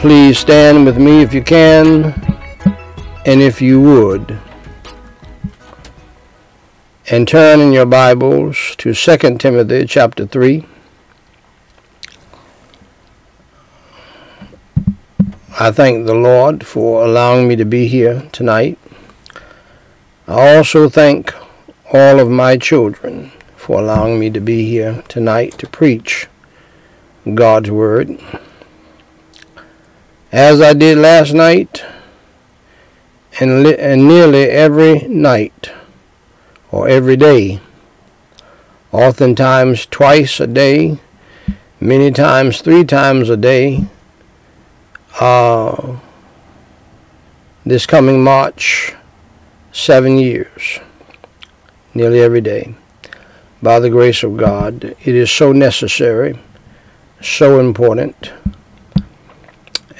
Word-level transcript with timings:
Please 0.00 0.38
stand 0.38 0.86
with 0.86 0.96
me 0.96 1.20
if 1.20 1.34
you 1.34 1.42
can, 1.42 2.14
and 3.26 3.42
if 3.42 3.60
you 3.60 3.82
would. 3.82 4.40
And 7.10 7.28
turn 7.28 7.60
in 7.60 7.70
your 7.70 7.84
Bibles 7.84 8.76
to 8.76 8.94
2 8.94 9.36
Timothy 9.36 9.84
chapter 9.84 10.24
3. 10.24 10.64
I 15.58 15.70
thank 15.70 16.06
the 16.06 16.14
Lord 16.14 16.66
for 16.66 17.04
allowing 17.04 17.46
me 17.46 17.54
to 17.56 17.66
be 17.66 17.86
here 17.86 18.26
tonight. 18.32 18.78
I 20.26 20.56
also 20.56 20.88
thank 20.88 21.34
all 21.92 22.18
of 22.18 22.30
my 22.30 22.56
children 22.56 23.32
for 23.54 23.78
allowing 23.78 24.18
me 24.18 24.30
to 24.30 24.40
be 24.40 24.64
here 24.64 25.04
tonight 25.08 25.58
to 25.58 25.66
preach 25.66 26.26
God's 27.34 27.70
Word. 27.70 28.18
As 30.32 30.60
I 30.60 30.74
did 30.74 30.98
last 30.98 31.32
night, 31.32 31.82
and, 33.40 33.64
li- 33.64 33.76
and 33.76 34.06
nearly 34.06 34.44
every 34.44 35.00
night 35.08 35.72
or 36.70 36.88
every 36.88 37.16
day, 37.16 37.60
oftentimes 38.92 39.86
twice 39.86 40.38
a 40.38 40.46
day, 40.46 40.98
many 41.80 42.12
times 42.12 42.60
three 42.60 42.84
times 42.84 43.28
a 43.28 43.36
day, 43.36 43.86
uh, 45.18 45.96
this 47.66 47.84
coming 47.86 48.22
March, 48.22 48.94
seven 49.72 50.16
years, 50.16 50.78
nearly 51.92 52.20
every 52.20 52.40
day. 52.40 52.74
By 53.62 53.80
the 53.80 53.90
grace 53.90 54.22
of 54.22 54.36
God, 54.36 54.84
it 54.84 55.14
is 55.14 55.30
so 55.30 55.50
necessary, 55.52 56.38
so 57.20 57.58
important, 57.58 58.32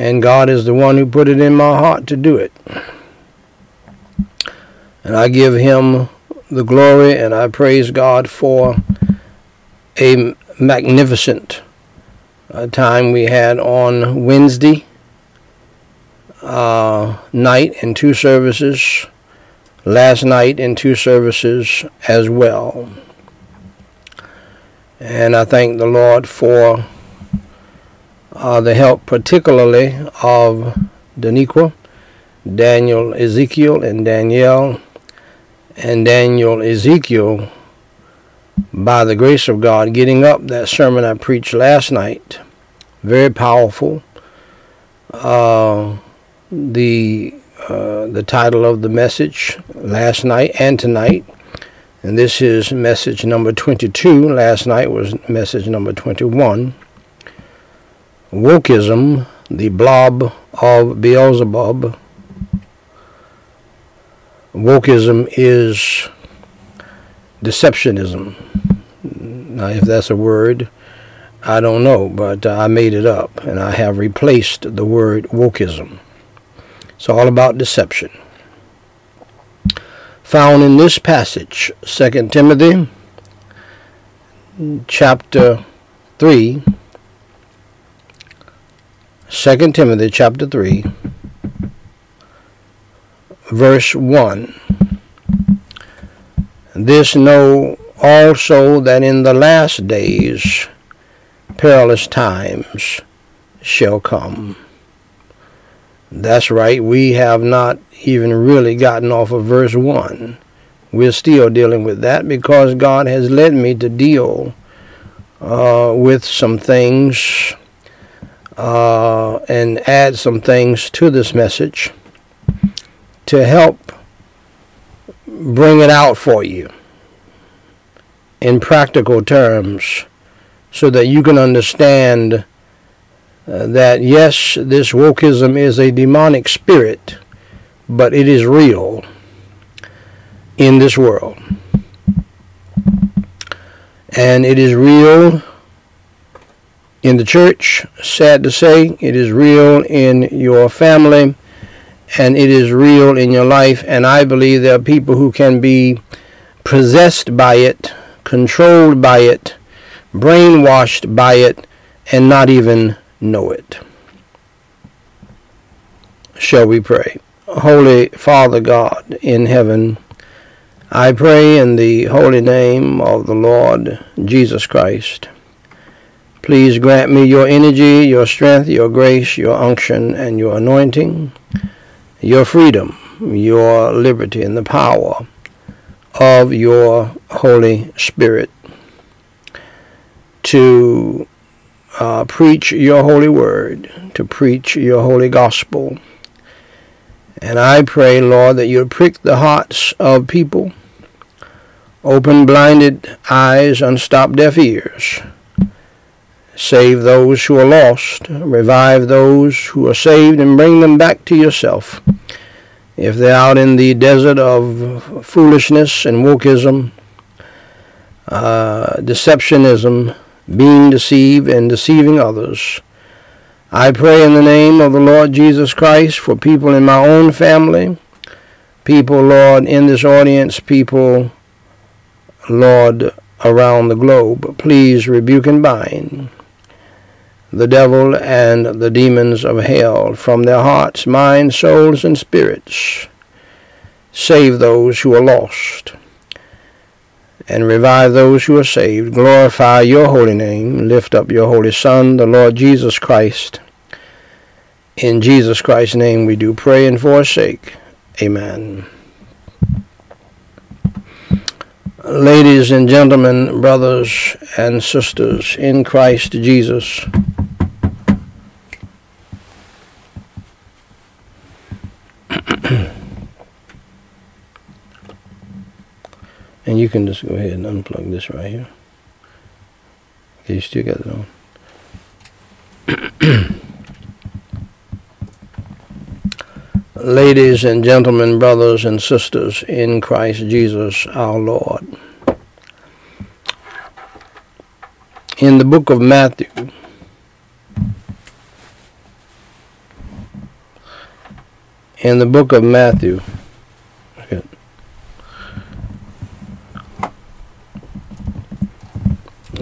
and 0.00 0.22
God 0.22 0.48
is 0.48 0.64
the 0.64 0.72
one 0.72 0.96
who 0.96 1.04
put 1.04 1.28
it 1.28 1.40
in 1.40 1.54
my 1.54 1.76
heart 1.76 2.06
to 2.06 2.16
do 2.16 2.38
it. 2.38 2.52
And 5.04 5.14
I 5.14 5.28
give 5.28 5.52
Him 5.52 6.08
the 6.50 6.64
glory 6.64 7.18
and 7.18 7.34
I 7.34 7.48
praise 7.48 7.90
God 7.90 8.30
for 8.30 8.76
a 10.00 10.34
magnificent 10.58 11.60
uh, 12.50 12.66
time 12.68 13.12
we 13.12 13.24
had 13.24 13.58
on 13.58 14.24
Wednesday 14.24 14.86
uh, 16.40 17.18
night 17.34 17.74
in 17.82 17.92
two 17.92 18.14
services, 18.14 19.04
last 19.84 20.24
night 20.24 20.58
in 20.58 20.76
two 20.76 20.94
services 20.94 21.84
as 22.08 22.30
well. 22.30 22.88
And 24.98 25.36
I 25.36 25.44
thank 25.44 25.76
the 25.76 25.86
Lord 25.86 26.26
for 26.26 26.86
uh, 28.32 28.60
the 28.60 28.74
help, 28.74 29.06
particularly 29.06 29.96
of 30.22 30.78
Daniqua, 31.18 31.72
Daniel 32.54 33.14
Ezekiel, 33.14 33.82
and 33.82 34.04
Danielle, 34.04 34.80
and 35.76 36.04
Daniel 36.04 36.62
Ezekiel, 36.62 37.50
by 38.72 39.04
the 39.04 39.16
grace 39.16 39.48
of 39.48 39.60
God, 39.60 39.94
getting 39.94 40.24
up 40.24 40.46
that 40.46 40.68
sermon 40.68 41.04
I 41.04 41.14
preached 41.14 41.54
last 41.54 41.90
night. 41.90 42.40
Very 43.02 43.30
powerful. 43.30 44.02
Uh, 45.12 45.96
the 46.52 47.34
uh, 47.68 48.06
the 48.06 48.22
title 48.22 48.64
of 48.64 48.82
the 48.82 48.88
message 48.88 49.58
last 49.74 50.24
night 50.24 50.52
and 50.58 50.78
tonight, 50.78 51.24
and 52.02 52.18
this 52.18 52.40
is 52.40 52.72
message 52.72 53.24
number 53.24 53.52
22. 53.52 54.32
Last 54.32 54.66
night 54.66 54.90
was 54.90 55.14
message 55.28 55.68
number 55.68 55.92
21. 55.92 56.74
Wokeism, 58.32 59.26
the 59.50 59.68
blob 59.68 60.32
of 60.62 61.00
Beelzebub. 61.00 61.98
Wokeism 64.54 65.28
is 65.32 66.08
deceptionism. 67.42 68.36
Now, 69.02 69.66
if 69.66 69.82
that's 69.82 70.10
a 70.10 70.16
word, 70.16 70.68
I 71.42 71.60
don't 71.60 71.82
know, 71.82 72.08
but 72.08 72.46
I 72.46 72.68
made 72.68 72.94
it 72.94 73.06
up, 73.06 73.42
and 73.42 73.58
I 73.58 73.72
have 73.72 73.98
replaced 73.98 74.76
the 74.76 74.84
word 74.84 75.24
wokeism. 75.30 75.98
It's 76.90 77.08
all 77.08 77.26
about 77.26 77.58
deception. 77.58 78.10
Found 80.22 80.62
in 80.62 80.76
this 80.76 80.98
passage, 80.98 81.72
2 81.82 82.28
Timothy 82.28 82.88
chapter 84.86 85.64
3. 86.18 86.62
2 89.30 89.70
Timothy 89.70 90.10
chapter 90.10 90.44
3, 90.44 90.84
verse 93.52 93.94
1. 93.94 94.60
This 96.74 97.14
know 97.14 97.78
also 98.02 98.80
that 98.80 99.04
in 99.04 99.22
the 99.22 99.32
last 99.32 99.86
days 99.86 100.66
perilous 101.56 102.08
times 102.08 103.02
shall 103.62 104.00
come. 104.00 104.56
That's 106.10 106.50
right, 106.50 106.82
we 106.82 107.12
have 107.12 107.40
not 107.40 107.78
even 108.02 108.32
really 108.32 108.74
gotten 108.74 109.12
off 109.12 109.30
of 109.30 109.44
verse 109.44 109.76
1. 109.76 110.38
We're 110.90 111.12
still 111.12 111.50
dealing 111.50 111.84
with 111.84 112.00
that 112.00 112.26
because 112.26 112.74
God 112.74 113.06
has 113.06 113.30
led 113.30 113.54
me 113.54 113.76
to 113.76 113.88
deal 113.88 114.54
uh, 115.40 115.94
with 115.96 116.24
some 116.24 116.58
things 116.58 117.54
uh, 118.60 119.38
and 119.48 119.78
add 119.88 120.18
some 120.18 120.38
things 120.38 120.90
to 120.90 121.08
this 121.08 121.32
message 121.32 121.92
to 123.24 123.46
help 123.46 123.92
bring 125.26 125.80
it 125.80 125.88
out 125.88 126.18
for 126.18 126.44
you 126.44 126.68
in 128.38 128.60
practical 128.60 129.24
terms 129.24 130.04
so 130.70 130.90
that 130.90 131.06
you 131.06 131.22
can 131.22 131.38
understand 131.38 132.44
uh, 133.46 133.66
that 133.66 134.02
yes, 134.02 134.58
this 134.60 134.92
wokeism 134.92 135.56
is 135.56 135.78
a 135.78 135.90
demonic 135.90 136.46
spirit, 136.46 137.16
but 137.88 138.12
it 138.12 138.28
is 138.28 138.44
real 138.44 139.02
in 140.58 140.78
this 140.78 140.98
world. 140.98 141.38
And 144.10 144.44
it 144.44 144.58
is 144.58 144.74
real 144.74 145.42
in 147.02 147.16
the 147.16 147.24
church, 147.24 147.86
sad 148.02 148.42
to 148.42 148.50
say, 148.50 148.96
it 149.00 149.16
is 149.16 149.32
real 149.32 149.82
in 149.82 150.22
your 150.24 150.68
family, 150.68 151.34
and 152.18 152.36
it 152.36 152.50
is 152.50 152.72
real 152.72 153.16
in 153.16 153.30
your 153.30 153.44
life. 153.44 153.82
And 153.86 154.06
I 154.06 154.24
believe 154.24 154.62
there 154.62 154.74
are 154.76 154.82
people 154.82 155.16
who 155.16 155.32
can 155.32 155.60
be 155.60 155.98
possessed 156.64 157.36
by 157.36 157.54
it, 157.54 157.92
controlled 158.24 159.00
by 159.00 159.20
it, 159.20 159.54
brainwashed 160.12 161.14
by 161.14 161.34
it, 161.34 161.66
and 162.12 162.28
not 162.28 162.50
even 162.50 162.96
know 163.20 163.50
it. 163.50 163.78
Shall 166.38 166.66
we 166.66 166.80
pray? 166.80 167.18
Holy 167.46 168.08
Father 168.08 168.60
God 168.60 169.18
in 169.22 169.46
heaven, 169.46 169.98
I 170.90 171.12
pray 171.12 171.58
in 171.58 171.76
the 171.76 172.06
holy 172.06 172.40
name 172.40 173.00
of 173.00 173.26
the 173.26 173.34
Lord 173.34 174.04
Jesus 174.24 174.66
Christ. 174.66 175.28
Please 176.42 176.78
grant 176.78 177.12
me 177.12 177.24
your 177.24 177.46
energy, 177.46 178.08
your 178.08 178.26
strength, 178.26 178.68
your 178.68 178.88
grace, 178.88 179.36
your 179.36 179.54
unction, 179.54 180.14
and 180.14 180.38
your 180.38 180.56
anointing, 180.56 181.32
your 182.20 182.44
freedom, 182.44 182.96
your 183.20 183.92
liberty, 183.92 184.42
and 184.42 184.56
the 184.56 184.62
power 184.62 185.26
of 186.18 186.52
your 186.52 187.14
Holy 187.30 187.92
Spirit 187.96 188.50
to 190.42 191.28
uh, 191.98 192.24
preach 192.24 192.72
your 192.72 193.02
holy 193.02 193.28
word, 193.28 193.90
to 194.14 194.24
preach 194.24 194.76
your 194.76 195.02
holy 195.02 195.28
gospel. 195.28 195.98
And 197.42 197.58
I 197.58 197.82
pray, 197.82 198.20
Lord, 198.20 198.56
that 198.56 198.66
you'll 198.66 198.88
prick 198.88 199.22
the 199.22 199.36
hearts 199.36 199.92
of 199.98 200.26
people, 200.26 200.72
open 202.02 202.46
blinded 202.46 203.18
eyes, 203.28 203.82
unstop 203.82 204.32
deaf 204.32 204.58
ears. 204.58 205.20
Save 206.60 207.04
those 207.04 207.46
who 207.46 207.58
are 207.58 207.64
lost, 207.64 208.28
revive 208.28 209.08
those 209.08 209.68
who 209.68 209.88
are 209.88 209.94
saved, 209.94 210.38
and 210.38 210.58
bring 210.58 210.80
them 210.80 210.98
back 210.98 211.24
to 211.24 211.34
yourself. 211.34 212.02
If 212.98 213.16
they're 213.16 213.34
out 213.34 213.56
in 213.56 213.76
the 213.76 213.94
desert 213.94 214.38
of 214.38 215.24
foolishness 215.24 216.04
and 216.04 216.22
wokeism, 216.22 216.92
uh, 218.28 218.96
deceptionism, 218.98 220.14
being 220.54 220.90
deceived 220.90 221.48
and 221.48 221.70
deceiving 221.70 222.20
others. 222.20 222.82
I 223.72 223.90
pray 223.90 224.22
in 224.22 224.34
the 224.34 224.42
name 224.42 224.82
of 224.82 224.92
the 224.92 225.00
Lord 225.00 225.32
Jesus 225.32 225.72
Christ 225.72 226.18
for 226.18 226.36
people 226.36 226.74
in 226.74 226.84
my 226.84 226.98
own 226.98 227.32
family, 227.32 227.96
people, 228.84 229.22
Lord, 229.22 229.64
in 229.64 229.86
this 229.86 230.04
audience, 230.04 230.60
people, 230.60 231.32
Lord, 232.50 233.14
around 233.42 233.88
the 233.88 233.96
globe. 233.96 234.58
Please 234.58 235.08
rebuke 235.08 235.46
and 235.46 235.62
bind. 235.62 236.28
The 237.52 237.66
devil 237.66 238.14
and 238.16 238.66
the 238.66 238.90
demons 238.90 239.44
of 239.44 239.58
hell 239.58 240.14
from 240.14 240.44
their 240.44 240.62
hearts, 240.62 241.06
minds, 241.06 241.58
souls, 241.58 242.04
and 242.04 242.16
spirits. 242.16 243.08
Save 244.12 244.58
those 244.58 245.00
who 245.00 245.14
are 245.14 245.22
lost 245.22 245.94
and 247.50 247.66
revive 247.66 248.12
those 248.12 248.44
who 248.44 248.56
are 248.56 248.64
saved. 248.64 249.14
Glorify 249.14 249.80
your 249.80 250.06
holy 250.06 250.34
name. 250.34 250.86
Lift 250.86 251.14
up 251.14 251.32
your 251.32 251.48
holy 251.48 251.72
Son, 251.72 252.16
the 252.16 252.26
Lord 252.26 252.54
Jesus 252.54 252.98
Christ. 252.98 253.60
In 254.96 255.20
Jesus 255.20 255.60
Christ's 255.60 255.96
name 255.96 256.26
we 256.26 256.36
do 256.36 256.54
pray 256.54 256.86
and 256.86 257.00
forsake. 257.00 257.74
Amen. 258.22 258.86
Ladies 262.04 262.70
and 262.70 262.88
gentlemen, 262.88 263.60
brothers 263.60 264.36
and 264.56 264.82
sisters 264.82 265.56
in 265.56 265.84
Christ 265.84 266.32
Jesus, 266.32 267.04
and 276.66 276.78
you 276.78 276.88
can 276.88 277.06
just 277.06 277.26
go 277.26 277.34
ahead 277.34 277.52
and 277.52 277.66
unplug 277.66 278.10
this 278.10 278.30
right 278.30 278.50
here. 278.50 278.68
Okay, 280.44 280.54
you 280.54 280.60
still 280.60 280.84
got 280.84 281.00
it 281.00 281.06
on. 281.06 281.26
Ladies 286.96 287.64
and 287.64 287.82
gentlemen, 287.82 288.38
brothers 288.38 288.84
and 288.84 289.00
sisters 289.00 289.62
in 289.64 290.00
Christ 290.00 290.40
Jesus 290.40 291.06
our 291.06 291.38
Lord. 291.38 291.86
In 295.38 295.56
the 295.56 295.64
book 295.64 295.88
of 295.88 296.00
Matthew, 296.02 296.50
in 302.00 302.18
the 302.18 302.26
book 302.26 302.52
of 302.52 302.62
Matthew, 302.62 303.20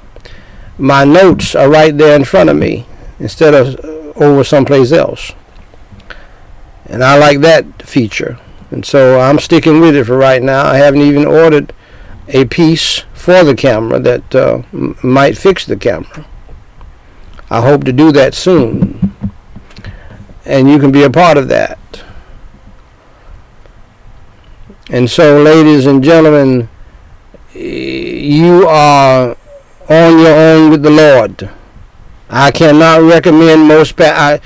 my 0.77 1.03
notes 1.03 1.55
are 1.55 1.69
right 1.69 1.97
there 1.97 2.15
in 2.15 2.23
front 2.23 2.49
of 2.49 2.55
me 2.55 2.85
instead 3.19 3.53
of 3.53 3.79
over 4.15 4.43
someplace 4.43 4.91
else. 4.91 5.31
And 6.85 7.03
I 7.03 7.17
like 7.17 7.39
that 7.41 7.83
feature. 7.83 8.39
And 8.71 8.85
so 8.85 9.19
I'm 9.19 9.39
sticking 9.39 9.79
with 9.79 9.95
it 9.95 10.05
for 10.05 10.17
right 10.17 10.41
now. 10.41 10.65
I 10.65 10.77
haven't 10.77 11.01
even 11.01 11.25
ordered 11.25 11.73
a 12.27 12.45
piece 12.45 13.03
for 13.13 13.43
the 13.43 13.55
camera 13.55 13.99
that 13.99 14.35
uh, 14.35 14.61
m- 14.73 14.97
might 15.01 15.37
fix 15.37 15.65
the 15.65 15.77
camera. 15.77 16.25
I 17.49 17.61
hope 17.61 17.85
to 17.85 17.93
do 17.93 18.11
that 18.11 18.33
soon. 18.33 19.15
And 20.45 20.69
you 20.69 20.79
can 20.79 20.91
be 20.91 21.03
a 21.03 21.09
part 21.09 21.37
of 21.37 21.47
that. 21.49 21.79
And 24.89 25.09
so, 25.09 25.41
ladies 25.41 25.85
and 25.85 26.01
gentlemen, 26.03 26.69
you 27.53 28.67
are 28.67 29.35
on 29.89 30.19
your 30.19 30.33
own 30.35 30.69
with 30.71 30.83
the 30.83 30.89
Lord. 30.89 31.49
I 32.29 32.51
cannot 32.51 33.01
recommend 33.01 33.67
most. 33.67 33.95
Pa- 33.95 34.03
I 34.03 34.41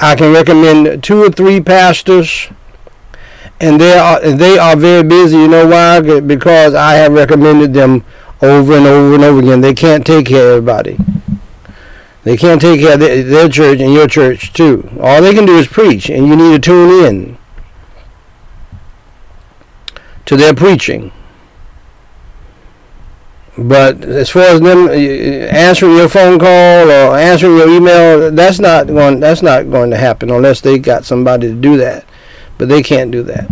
I 0.00 0.16
can 0.16 0.32
recommend 0.32 1.04
two 1.04 1.22
or 1.22 1.30
three 1.30 1.60
pastors, 1.60 2.48
and 3.60 3.80
they 3.80 3.96
are 3.96 4.20
they 4.20 4.58
are 4.58 4.74
very 4.76 5.02
busy. 5.02 5.36
You 5.36 5.48
know 5.48 5.66
why? 5.66 6.00
Because 6.20 6.74
I 6.74 6.94
have 6.94 7.12
recommended 7.12 7.74
them 7.74 8.04
over 8.40 8.76
and 8.76 8.86
over 8.86 9.14
and 9.14 9.24
over 9.24 9.40
again. 9.40 9.60
They 9.60 9.74
can't 9.74 10.06
take 10.06 10.26
care 10.26 10.52
of 10.56 10.68
everybody. 10.68 10.98
They 12.22 12.38
can't 12.38 12.60
take 12.60 12.80
care 12.80 12.94
of 12.94 13.00
their, 13.00 13.22
their 13.22 13.48
church 13.50 13.80
and 13.80 13.92
your 13.92 14.08
church 14.08 14.54
too. 14.54 14.88
All 14.98 15.20
they 15.20 15.34
can 15.34 15.44
do 15.44 15.56
is 15.58 15.66
preach, 15.68 16.08
and 16.08 16.26
you 16.26 16.34
need 16.36 16.52
to 16.54 16.58
tune 16.58 17.04
in 17.04 17.38
to 20.24 20.36
their 20.36 20.54
preaching. 20.54 21.12
But 23.56 24.04
as 24.04 24.30
far 24.30 24.42
as 24.42 24.60
them 24.60 24.88
answering 24.88 25.96
your 25.96 26.08
phone 26.08 26.38
call 26.38 26.90
or 26.90 27.16
answering 27.16 27.56
your 27.56 27.68
email, 27.68 28.30
that's 28.32 28.58
not 28.58 28.88
going. 28.88 29.20
That's 29.20 29.42
not 29.42 29.70
going 29.70 29.90
to 29.90 29.96
happen 29.96 30.30
unless 30.30 30.60
they 30.60 30.78
got 30.78 31.04
somebody 31.04 31.48
to 31.48 31.54
do 31.54 31.76
that. 31.76 32.04
But 32.58 32.68
they 32.68 32.82
can't 32.82 33.10
do 33.10 33.22
that. 33.22 33.48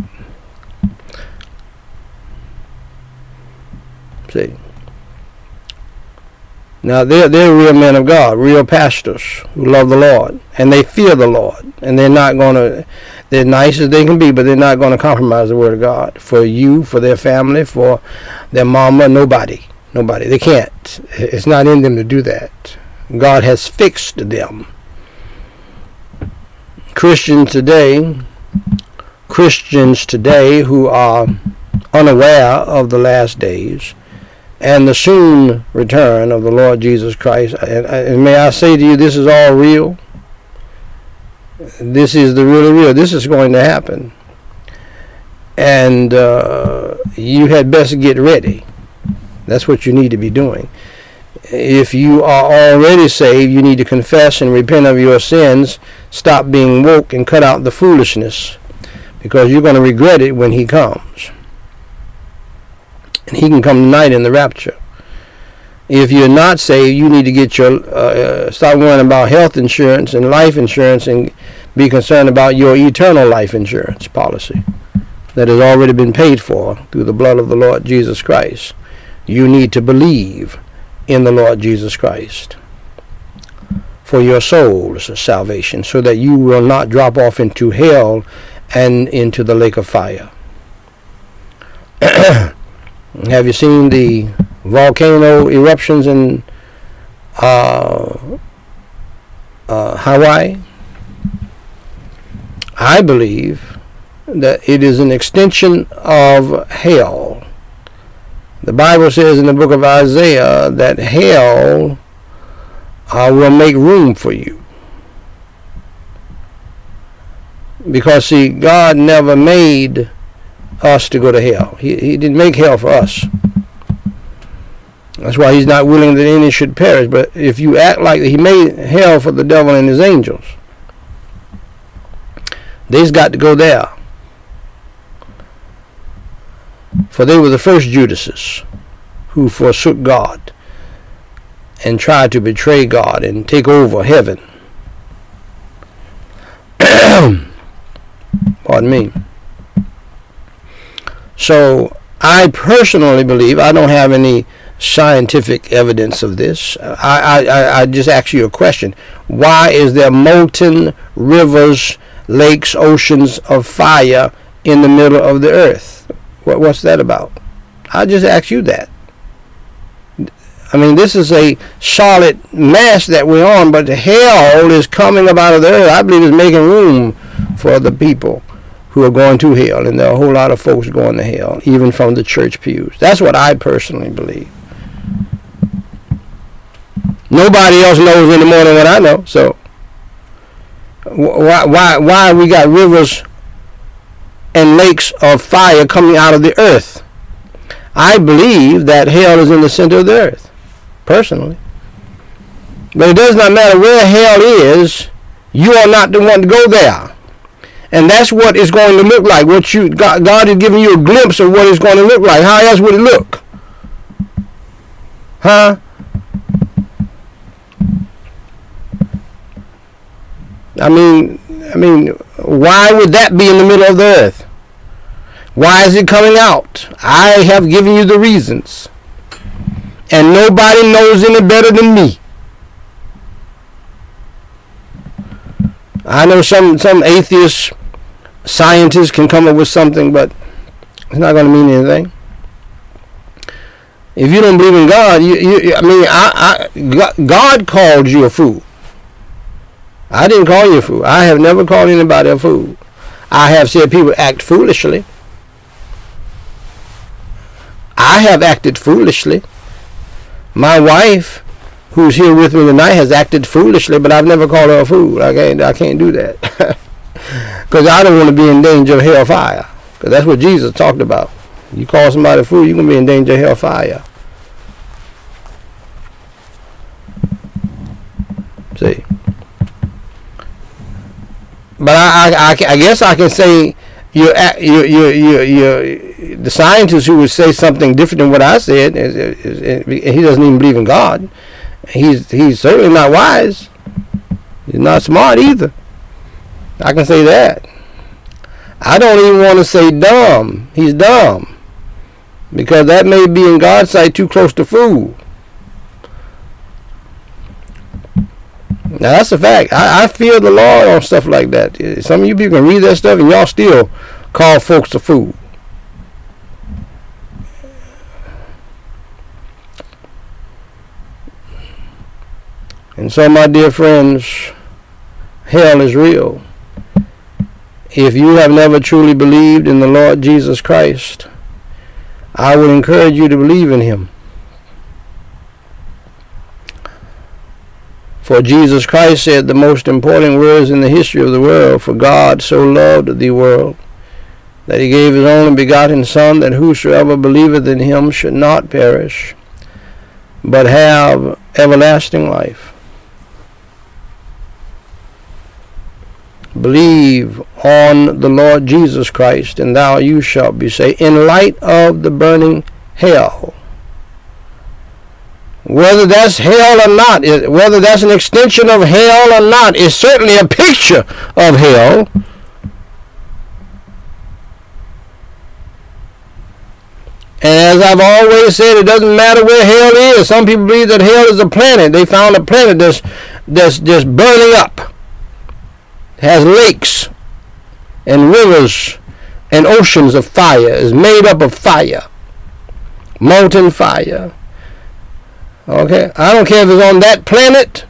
See. 4.30 4.54
Now 6.82 7.04
they're 7.04 7.28
they're 7.28 7.54
real 7.54 7.74
men 7.74 7.94
of 7.94 8.06
God, 8.06 8.38
real 8.38 8.64
pastors 8.64 9.22
who 9.54 9.66
love 9.66 9.88
the 9.88 9.96
Lord 9.96 10.40
and 10.58 10.72
they 10.72 10.82
fear 10.82 11.14
the 11.14 11.26
Lord, 11.26 11.72
and 11.80 11.98
they're 11.98 12.08
not 12.08 12.36
going 12.36 12.54
to. 12.54 12.86
They're 13.30 13.44
nice 13.44 13.80
as 13.80 13.88
they 13.88 14.04
can 14.04 14.18
be, 14.18 14.30
but 14.30 14.44
they're 14.44 14.56
not 14.56 14.78
going 14.78 14.90
to 14.90 14.98
compromise 14.98 15.48
the 15.48 15.56
word 15.56 15.72
of 15.72 15.80
God 15.80 16.20
for 16.20 16.44
you, 16.44 16.84
for 16.84 17.00
their 17.00 17.16
family, 17.16 17.64
for 17.64 18.02
their 18.50 18.66
mama, 18.66 19.08
nobody. 19.08 19.62
Nobody. 19.94 20.26
They 20.26 20.38
can't. 20.38 21.00
It's 21.12 21.46
not 21.46 21.66
in 21.66 21.82
them 21.82 21.96
to 21.96 22.04
do 22.04 22.22
that. 22.22 22.78
God 23.16 23.44
has 23.44 23.68
fixed 23.68 24.30
them. 24.30 24.66
Christians 26.94 27.50
today, 27.50 28.20
Christians 29.28 30.06
today 30.06 30.62
who 30.62 30.86
are 30.86 31.26
unaware 31.92 32.52
of 32.52 32.90
the 32.90 32.98
last 32.98 33.38
days 33.38 33.94
and 34.60 34.86
the 34.86 34.94
soon 34.94 35.64
return 35.72 36.30
of 36.30 36.42
the 36.42 36.50
Lord 36.50 36.80
Jesus 36.80 37.16
Christ. 37.16 37.54
And, 37.54 37.84
and 37.86 38.24
may 38.24 38.36
I 38.36 38.50
say 38.50 38.76
to 38.76 38.82
you, 38.82 38.96
this 38.96 39.16
is 39.16 39.26
all 39.26 39.54
real. 39.54 39.98
This 41.80 42.14
is 42.14 42.34
the 42.34 42.46
really 42.46 42.72
real. 42.72 42.94
This 42.94 43.12
is 43.12 43.26
going 43.26 43.52
to 43.52 43.62
happen. 43.62 44.12
And 45.56 46.14
uh, 46.14 46.96
you 47.16 47.46
had 47.46 47.70
best 47.70 47.98
get 48.00 48.18
ready. 48.18 48.64
That's 49.52 49.68
what 49.68 49.84
you 49.84 49.92
need 49.92 50.10
to 50.12 50.16
be 50.16 50.30
doing. 50.30 50.70
If 51.44 51.92
you 51.92 52.24
are 52.24 52.50
already 52.50 53.06
saved, 53.06 53.52
you 53.52 53.60
need 53.60 53.76
to 53.78 53.84
confess 53.84 54.40
and 54.40 54.50
repent 54.50 54.86
of 54.86 54.98
your 54.98 55.20
sins, 55.20 55.78
stop 56.10 56.50
being 56.50 56.82
woke, 56.82 57.12
and 57.12 57.26
cut 57.26 57.42
out 57.42 57.62
the 57.62 57.70
foolishness 57.70 58.56
because 59.20 59.50
you're 59.50 59.60
going 59.60 59.74
to 59.74 59.82
regret 59.82 60.22
it 60.22 60.32
when 60.32 60.52
He 60.52 60.64
comes. 60.64 61.30
And 63.26 63.36
He 63.36 63.50
can 63.50 63.60
come 63.60 63.76
tonight 63.76 64.12
in 64.12 64.22
the 64.22 64.32
rapture. 64.32 64.78
If 65.86 66.10
you're 66.10 66.28
not 66.28 66.58
saved, 66.58 66.96
you 66.96 67.10
need 67.10 67.26
to 67.26 67.32
get 67.32 67.58
your 67.58 67.84
uh, 67.94 68.50
stop 68.50 68.78
worrying 68.78 69.04
about 69.04 69.28
health 69.28 69.58
insurance 69.58 70.14
and 70.14 70.30
life 70.30 70.56
insurance 70.56 71.06
and 71.06 71.30
be 71.76 71.90
concerned 71.90 72.30
about 72.30 72.56
your 72.56 72.74
eternal 72.74 73.28
life 73.28 73.52
insurance 73.52 74.08
policy 74.08 74.64
that 75.34 75.48
has 75.48 75.60
already 75.60 75.92
been 75.92 76.14
paid 76.14 76.40
for 76.40 76.76
through 76.90 77.04
the 77.04 77.12
blood 77.12 77.38
of 77.38 77.50
the 77.50 77.56
Lord 77.56 77.84
Jesus 77.84 78.22
Christ 78.22 78.72
you 79.26 79.48
need 79.48 79.72
to 79.72 79.82
believe 79.82 80.58
in 81.06 81.24
the 81.24 81.32
Lord 81.32 81.60
Jesus 81.60 81.96
Christ 81.96 82.56
for 84.04 84.20
your 84.20 84.40
soul's 84.40 85.18
salvation 85.18 85.82
so 85.82 86.00
that 86.02 86.16
you 86.16 86.36
will 86.36 86.60
not 86.60 86.88
drop 86.88 87.16
off 87.16 87.40
into 87.40 87.70
hell 87.70 88.24
and 88.74 89.08
into 89.08 89.42
the 89.42 89.54
lake 89.54 89.76
of 89.76 89.86
fire. 89.86 90.30
Have 92.00 93.46
you 93.46 93.52
seen 93.52 93.88
the 93.88 94.28
volcano 94.64 95.48
eruptions 95.48 96.06
in 96.06 96.42
uh, 97.38 98.38
uh, 99.68 99.96
Hawaii? 99.96 100.58
I 102.78 103.02
believe 103.02 103.78
that 104.26 104.68
it 104.68 104.82
is 104.82 104.98
an 104.98 105.12
extension 105.12 105.86
of 105.92 106.68
hell 106.68 107.46
the 108.62 108.72
Bible 108.72 109.10
says 109.10 109.38
in 109.38 109.46
the 109.46 109.54
book 109.54 109.72
of 109.72 109.82
Isaiah 109.82 110.70
that 110.70 110.98
hell 110.98 111.98
uh, 113.12 113.30
will 113.32 113.50
make 113.50 113.74
room 113.74 114.14
for 114.14 114.32
you. 114.32 114.64
Because, 117.90 118.26
see, 118.26 118.48
God 118.48 118.96
never 118.96 119.34
made 119.34 120.10
us 120.80 121.08
to 121.08 121.18
go 121.18 121.32
to 121.32 121.40
hell. 121.40 121.76
He, 121.80 121.96
he 121.96 122.16
didn't 122.16 122.36
make 122.36 122.54
hell 122.54 122.78
for 122.78 122.90
us. 122.90 123.26
That's 125.18 125.36
why 125.36 125.52
he's 125.52 125.66
not 125.66 125.86
willing 125.86 126.14
that 126.14 126.26
any 126.26 126.50
should 126.50 126.76
perish. 126.76 127.08
But 127.08 127.36
if 127.36 127.58
you 127.58 127.76
act 127.76 128.00
like 128.00 128.22
he 128.22 128.36
made 128.36 128.76
hell 128.76 129.20
for 129.20 129.32
the 129.32 129.44
devil 129.44 129.74
and 129.74 129.88
his 129.88 130.00
angels, 130.00 130.44
they's 132.88 133.10
got 133.10 133.32
to 133.32 133.38
go 133.38 133.54
there. 133.54 133.88
For 137.10 137.24
they 137.24 137.38
were 137.38 137.48
the 137.48 137.58
first 137.58 137.88
Judases 137.88 138.62
who 139.30 139.48
forsook 139.48 140.02
God 140.02 140.52
and 141.84 141.98
tried 141.98 142.32
to 142.32 142.40
betray 142.40 142.86
God 142.86 143.24
and 143.24 143.48
take 143.48 143.66
over 143.66 144.04
heaven. 144.04 144.40
Pardon 148.64 148.90
me. 148.90 149.12
So 151.36 151.96
I 152.20 152.50
personally 152.52 153.24
believe, 153.24 153.58
I 153.58 153.72
don't 153.72 153.88
have 153.88 154.12
any 154.12 154.46
scientific 154.78 155.72
evidence 155.72 156.22
of 156.22 156.36
this. 156.36 156.76
I, 156.80 157.46
I, 157.46 157.80
I 157.80 157.86
just 157.86 158.08
ask 158.08 158.32
you 158.32 158.44
a 158.44 158.50
question. 158.50 158.94
Why 159.28 159.70
is 159.70 159.94
there 159.94 160.10
molten 160.10 160.94
rivers, 161.16 161.98
lakes, 162.28 162.74
oceans 162.74 163.38
of 163.40 163.66
fire 163.66 164.32
in 164.64 164.82
the 164.82 164.88
middle 164.88 165.22
of 165.22 165.40
the 165.40 165.50
earth? 165.50 166.01
What, 166.44 166.60
what's 166.60 166.82
that 166.82 167.00
about? 167.00 167.32
I 167.92 168.06
just 168.06 168.24
ask 168.24 168.50
you 168.50 168.62
that. 168.62 168.88
I 170.72 170.78
mean, 170.78 170.94
this 170.94 171.14
is 171.14 171.30
a 171.32 171.58
solid 171.80 172.52
mass 172.52 173.06
that 173.06 173.26
we're 173.26 173.44
on, 173.44 173.70
but 173.70 173.86
the 173.86 173.94
hell 173.96 174.70
is 174.70 174.86
coming 174.86 175.28
up 175.28 175.36
out 175.36 175.54
of 175.54 175.62
the 175.62 175.68
earth. 175.68 175.90
I 175.90 176.02
believe 176.02 176.22
it's 176.22 176.36
making 176.36 176.60
room 176.60 177.12
for 177.58 177.78
the 177.78 177.92
people 177.92 178.42
who 178.90 179.04
are 179.04 179.10
going 179.10 179.38
to 179.38 179.52
hell, 179.54 179.86
and 179.86 180.00
there 180.00 180.08
are 180.08 180.14
a 180.14 180.16
whole 180.16 180.32
lot 180.32 180.50
of 180.50 180.60
folks 180.60 180.88
going 180.88 181.16
to 181.18 181.22
hell, 181.22 181.60
even 181.64 181.92
from 181.92 182.14
the 182.14 182.22
church 182.22 182.60
pews. 182.60 182.94
That's 182.98 183.20
what 183.20 183.36
I 183.36 183.54
personally 183.54 184.10
believe. 184.10 184.50
Nobody 187.30 187.76
else 187.82 187.98
knows 187.98 188.32
any 188.34 188.44
more 188.44 188.64
than 188.64 188.74
what 188.74 188.86
I 188.86 188.98
know. 188.98 189.24
So 189.26 189.56
why 191.04 191.64
why 191.64 191.96
why 191.98 192.32
we 192.32 192.46
got 192.46 192.68
rivers 192.68 193.22
and 194.54 194.76
lakes 194.76 195.12
of 195.22 195.42
fire 195.42 195.86
coming 195.86 196.16
out 196.16 196.34
of 196.34 196.42
the 196.42 196.58
earth. 196.60 197.02
I 197.94 198.18
believe 198.18 198.86
that 198.86 199.08
hell 199.08 199.38
is 199.38 199.50
in 199.50 199.60
the 199.60 199.68
center 199.68 199.98
of 199.98 200.06
the 200.06 200.12
earth, 200.12 200.50
personally. 201.04 201.58
But 202.94 203.10
it 203.10 203.16
does 203.16 203.36
not 203.36 203.52
matter 203.52 203.78
where 203.78 204.06
hell 204.06 204.40
is, 204.40 205.08
you 205.52 205.72
are 205.72 205.88
not 205.88 206.12
the 206.12 206.20
one 206.20 206.42
to 206.42 206.46
go 206.46 206.66
there. 206.66 207.14
And 207.90 208.08
that's 208.08 208.32
what 208.32 208.56
it's 208.56 208.70
going 208.70 208.96
to 208.96 209.02
look 209.02 209.24
like. 209.24 209.46
What 209.46 209.74
you 209.74 209.90
God, 209.90 210.24
God 210.24 210.48
is 210.48 210.56
giving 210.56 210.80
you 210.80 210.94
a 210.94 211.02
glimpse 211.02 211.40
of 211.40 211.50
what 211.50 211.66
it's 211.66 211.78
going 211.78 211.96
to 211.96 212.02
look 212.02 212.22
like. 212.22 212.42
How 212.42 212.64
else 212.64 212.80
would 212.80 212.94
it 212.94 213.00
look? 213.00 213.42
Huh? 215.40 215.76
I 220.80 220.88
mean, 220.88 221.38
I 221.72 221.76
mean, 221.76 222.08
why 222.36 222.92
would 222.92 223.12
that 223.12 223.36
be 223.36 223.48
in 223.48 223.58
the 223.58 223.64
middle 223.64 223.84
of 223.84 223.96
the 223.96 224.04
earth? 224.04 224.42
Why 225.54 225.84
is 225.84 225.94
it 225.94 226.08
coming 226.08 226.38
out? 226.38 226.88
I 227.02 227.42
have 227.44 227.68
given 227.68 227.94
you 227.94 228.04
the 228.04 228.18
reasons. 228.18 228.88
And 230.10 230.32
nobody 230.32 230.82
knows 230.82 231.24
any 231.24 231.46
better 231.46 231.70
than 231.70 231.94
me. 231.94 232.18
I 236.04 236.26
know 236.26 236.42
some, 236.42 236.78
some 236.78 237.02
atheist 237.02 237.72
scientists 238.44 239.10
can 239.10 239.28
come 239.28 239.46
up 239.46 239.56
with 239.56 239.68
something, 239.68 240.12
but 240.12 240.32
it's 241.10 241.18
not 241.18 241.32
going 241.32 241.46
to 241.46 241.52
mean 241.52 241.68
anything. 241.68 242.12
If 244.14 244.30
you 244.30 244.40
don't 244.40 244.58
believe 244.58 244.74
in 244.74 244.88
God, 244.88 245.22
you, 245.22 245.36
you 245.36 245.74
I 245.74 245.80
mean, 245.80 246.04
I, 246.08 246.68
I, 246.74 247.24
God 247.24 247.66
called 247.66 248.08
you 248.08 248.24
a 248.24 248.30
fool. 248.30 248.62
I 250.12 250.28
didn't 250.28 250.46
call 250.46 250.70
you 250.70 250.78
a 250.78 250.82
fool. 250.82 251.04
I 251.04 251.24
have 251.24 251.40
never 251.40 251.64
called 251.64 251.88
anybody 251.88 252.28
a 252.28 252.38
fool. 252.38 252.76
I 253.30 253.50
have 253.50 253.70
said 253.70 253.90
people 253.90 254.14
act 254.18 254.42
foolishly. 254.42 255.04
I 257.96 258.20
have 258.20 258.42
acted 258.42 258.76
foolishly. 258.76 259.42
My 260.54 260.78
wife, 260.78 261.42
who's 261.92 262.16
here 262.16 262.34
with 262.34 262.52
me 262.52 262.66
tonight, 262.66 262.92
has 262.92 263.10
acted 263.10 263.46
foolishly, 263.46 263.98
but 263.98 264.12
I've 264.12 264.26
never 264.26 264.46
called 264.46 264.68
her 264.68 264.80
a 264.80 264.84
fool. 264.84 265.22
I 265.22 265.32
can't, 265.32 265.62
I 265.62 265.72
can't 265.72 265.98
do 265.98 266.12
that. 266.12 266.78
Because 267.72 267.86
I 267.86 268.02
don't 268.02 268.18
want 268.18 268.28
to 268.28 268.36
be 268.36 268.50
in 268.50 268.60
danger 268.60 268.96
of 268.96 269.00
hellfire. 269.00 269.66
Because 269.94 270.10
that's 270.10 270.26
what 270.26 270.40
Jesus 270.40 270.74
talked 270.74 271.00
about. 271.00 271.30
You 271.72 271.86
call 271.86 272.10
somebody 272.10 272.42
a 272.42 272.44
fool, 272.44 272.66
you're 272.66 272.74
going 272.74 272.86
to 272.86 272.92
be 272.92 272.98
in 272.98 273.06
danger 273.06 273.32
of 273.32 273.38
hellfire. 273.38 274.04
See? 278.76 279.04
But 281.82 281.96
I, 281.96 282.30
I, 282.30 282.50
I, 282.52 282.76
guess 282.76 283.02
I 283.02 283.16
can 283.16 283.28
say 283.28 283.74
you 284.12 284.32
you 284.60 284.82
you 284.84 285.08
you 285.08 285.40
you 285.40 286.36
the 286.36 286.50
scientist 286.50 287.08
who 287.08 287.16
would 287.18 287.30
say 287.32 287.50
something 287.50 287.94
different 287.94 288.20
than 288.20 288.30
what 288.30 288.40
I 288.40 288.58
said, 288.58 288.96
is, 288.96 289.16
is, 289.16 289.60
is, 289.60 289.86
he 289.86 290.22
doesn't 290.22 290.42
even 290.42 290.58
believe 290.58 290.76
in 290.76 290.84
God. 290.84 291.28
He's 291.88 292.30
he's 292.30 292.60
certainly 292.60 292.94
not 292.94 293.10
wise. 293.10 293.68
He's 294.66 294.78
not 294.78 295.02
smart 295.02 295.40
either. 295.40 295.72
I 296.80 296.92
can 296.92 297.04
say 297.04 297.24
that. 297.24 297.66
I 298.80 299.00
don't 299.00 299.18
even 299.18 299.40
want 299.40 299.58
to 299.58 299.64
say 299.64 299.90
dumb. 299.90 300.70
He's 300.74 300.94
dumb. 300.94 301.56
Because 302.54 302.86
that 302.86 303.06
may 303.06 303.26
be 303.26 303.42
in 303.42 303.58
God's 303.58 303.90
sight 303.90 304.14
too 304.14 304.28
close 304.28 304.52
to 304.52 304.64
fool. 304.64 305.16
Now 308.92 309.10
that's 309.12 309.32
a 309.32 309.38
fact. 309.38 309.72
I, 309.72 310.04
I 310.04 310.06
feel 310.06 310.40
the 310.40 310.50
Lord 310.50 310.88
on 310.88 311.02
stuff 311.02 311.26
like 311.26 311.50
that. 311.50 312.04
Some 312.04 312.22
of 312.22 312.26
you 312.26 312.36
people 312.36 312.58
can 312.58 312.66
read 312.66 312.82
that 312.82 312.96
stuff 312.96 313.18
and 313.18 313.30
y'all 313.30 313.46
still 313.46 313.90
call 314.32 314.60
folks 314.60 314.94
a 314.94 314.98
fool. 314.98 315.34
And 322.96 323.12
so, 323.12 323.28
my 323.28 323.46
dear 323.46 323.70
friends, 323.70 324.52
hell 325.46 325.80
is 325.80 325.96
real. 325.96 326.42
If 327.90 328.14
you 328.14 328.36
have 328.36 328.50
never 328.50 328.78
truly 328.78 329.14
believed 329.14 329.66
in 329.66 329.80
the 329.80 329.86
Lord 329.86 330.22
Jesus 330.22 330.60
Christ, 330.60 331.26
I 332.34 332.56
would 332.56 332.70
encourage 332.70 333.14
you 333.14 333.28
to 333.28 333.36
believe 333.36 333.70
in 333.70 333.80
him. 333.80 334.08
For 338.32 338.40
Jesus 338.40 338.86
Christ 338.86 339.24
said 339.24 339.46
the 339.46 339.52
most 339.52 339.86
important 339.86 340.38
words 340.38 340.70
in 340.70 340.80
the 340.80 340.88
history 340.88 341.20
of 341.20 341.32
the 341.32 341.40
world, 341.42 341.82
For 341.82 341.92
God 341.92 342.40
so 342.40 342.64
loved 342.66 343.18
the 343.18 343.30
world, 343.30 343.76
that 344.66 344.80
he 344.80 344.88
gave 344.88 345.12
his 345.12 345.26
only 345.26 345.54
begotten 345.54 346.02
Son, 346.06 346.40
that 346.40 346.54
whosoever 346.54 347.14
believeth 347.14 347.68
in 347.68 347.80
him 347.80 348.10
should 348.10 348.32
not 348.32 348.70
perish, 348.70 349.34
but 350.42 350.64
have 350.64 351.38
everlasting 351.56 352.30
life. 352.30 352.72
Believe 356.58 357.38
on 357.62 358.20
the 358.20 358.30
Lord 358.30 358.64
Jesus 358.64 359.10
Christ, 359.10 359.60
and 359.60 359.76
thou 359.76 359.98
you 359.98 360.22
shalt 360.22 360.58
be 360.58 360.70
saved, 360.70 361.02
in 361.02 361.26
light 361.26 361.58
of 361.58 362.00
the 362.00 362.10
burning 362.10 362.64
hell. 362.94 363.52
Whether 365.64 366.06
that's 366.06 366.38
hell 366.38 366.80
or 366.80 366.94
not, 366.94 367.22
whether 367.22 367.80
that's 367.80 368.02
an 368.02 368.10
extension 368.10 368.68
of 368.68 368.82
hell 368.82 369.32
or 369.32 369.48
not, 369.48 369.76
is 369.76 369.94
certainly 369.94 370.36
a 370.36 370.46
picture 370.46 371.04
of 371.36 371.56
hell. 371.56 372.08
And 377.44 377.80
as 377.80 377.80
I've 377.80 378.00
always 378.00 378.54
said, 378.56 378.76
it 378.76 378.86
doesn't 378.86 379.16
matter 379.16 379.44
where 379.44 379.64
hell 379.64 380.18
is. 380.18 380.28
Some 380.28 380.46
people 380.46 380.66
believe 380.66 380.88
that 380.88 381.00
hell 381.00 381.26
is 381.26 381.40
a 381.40 381.48
planet. 381.48 381.92
They 381.92 382.04
found 382.04 382.36
a 382.36 382.42
planet 382.42 382.78
that's 382.78 383.02
that's 383.48 383.78
just 383.80 384.06
burning 384.14 384.54
up 384.54 384.92
has 386.22 386.44
lakes 386.44 387.08
and 388.06 388.30
rivers 388.30 388.96
and 389.50 389.66
oceans 389.66 390.14
of 390.14 390.24
fire, 390.24 390.70
is 390.70 390.94
made 390.94 391.26
up 391.26 391.42
of 391.42 391.52
fire, 391.52 392.04
molten 393.20 393.70
fire. 393.70 394.32
Okay? 395.68 396.10
I 396.16 396.32
don't 396.32 396.46
care 396.46 396.64
if 396.64 396.68
it's 396.68 396.82
on 396.82 397.00
that 397.00 397.24
planet. 397.24 397.84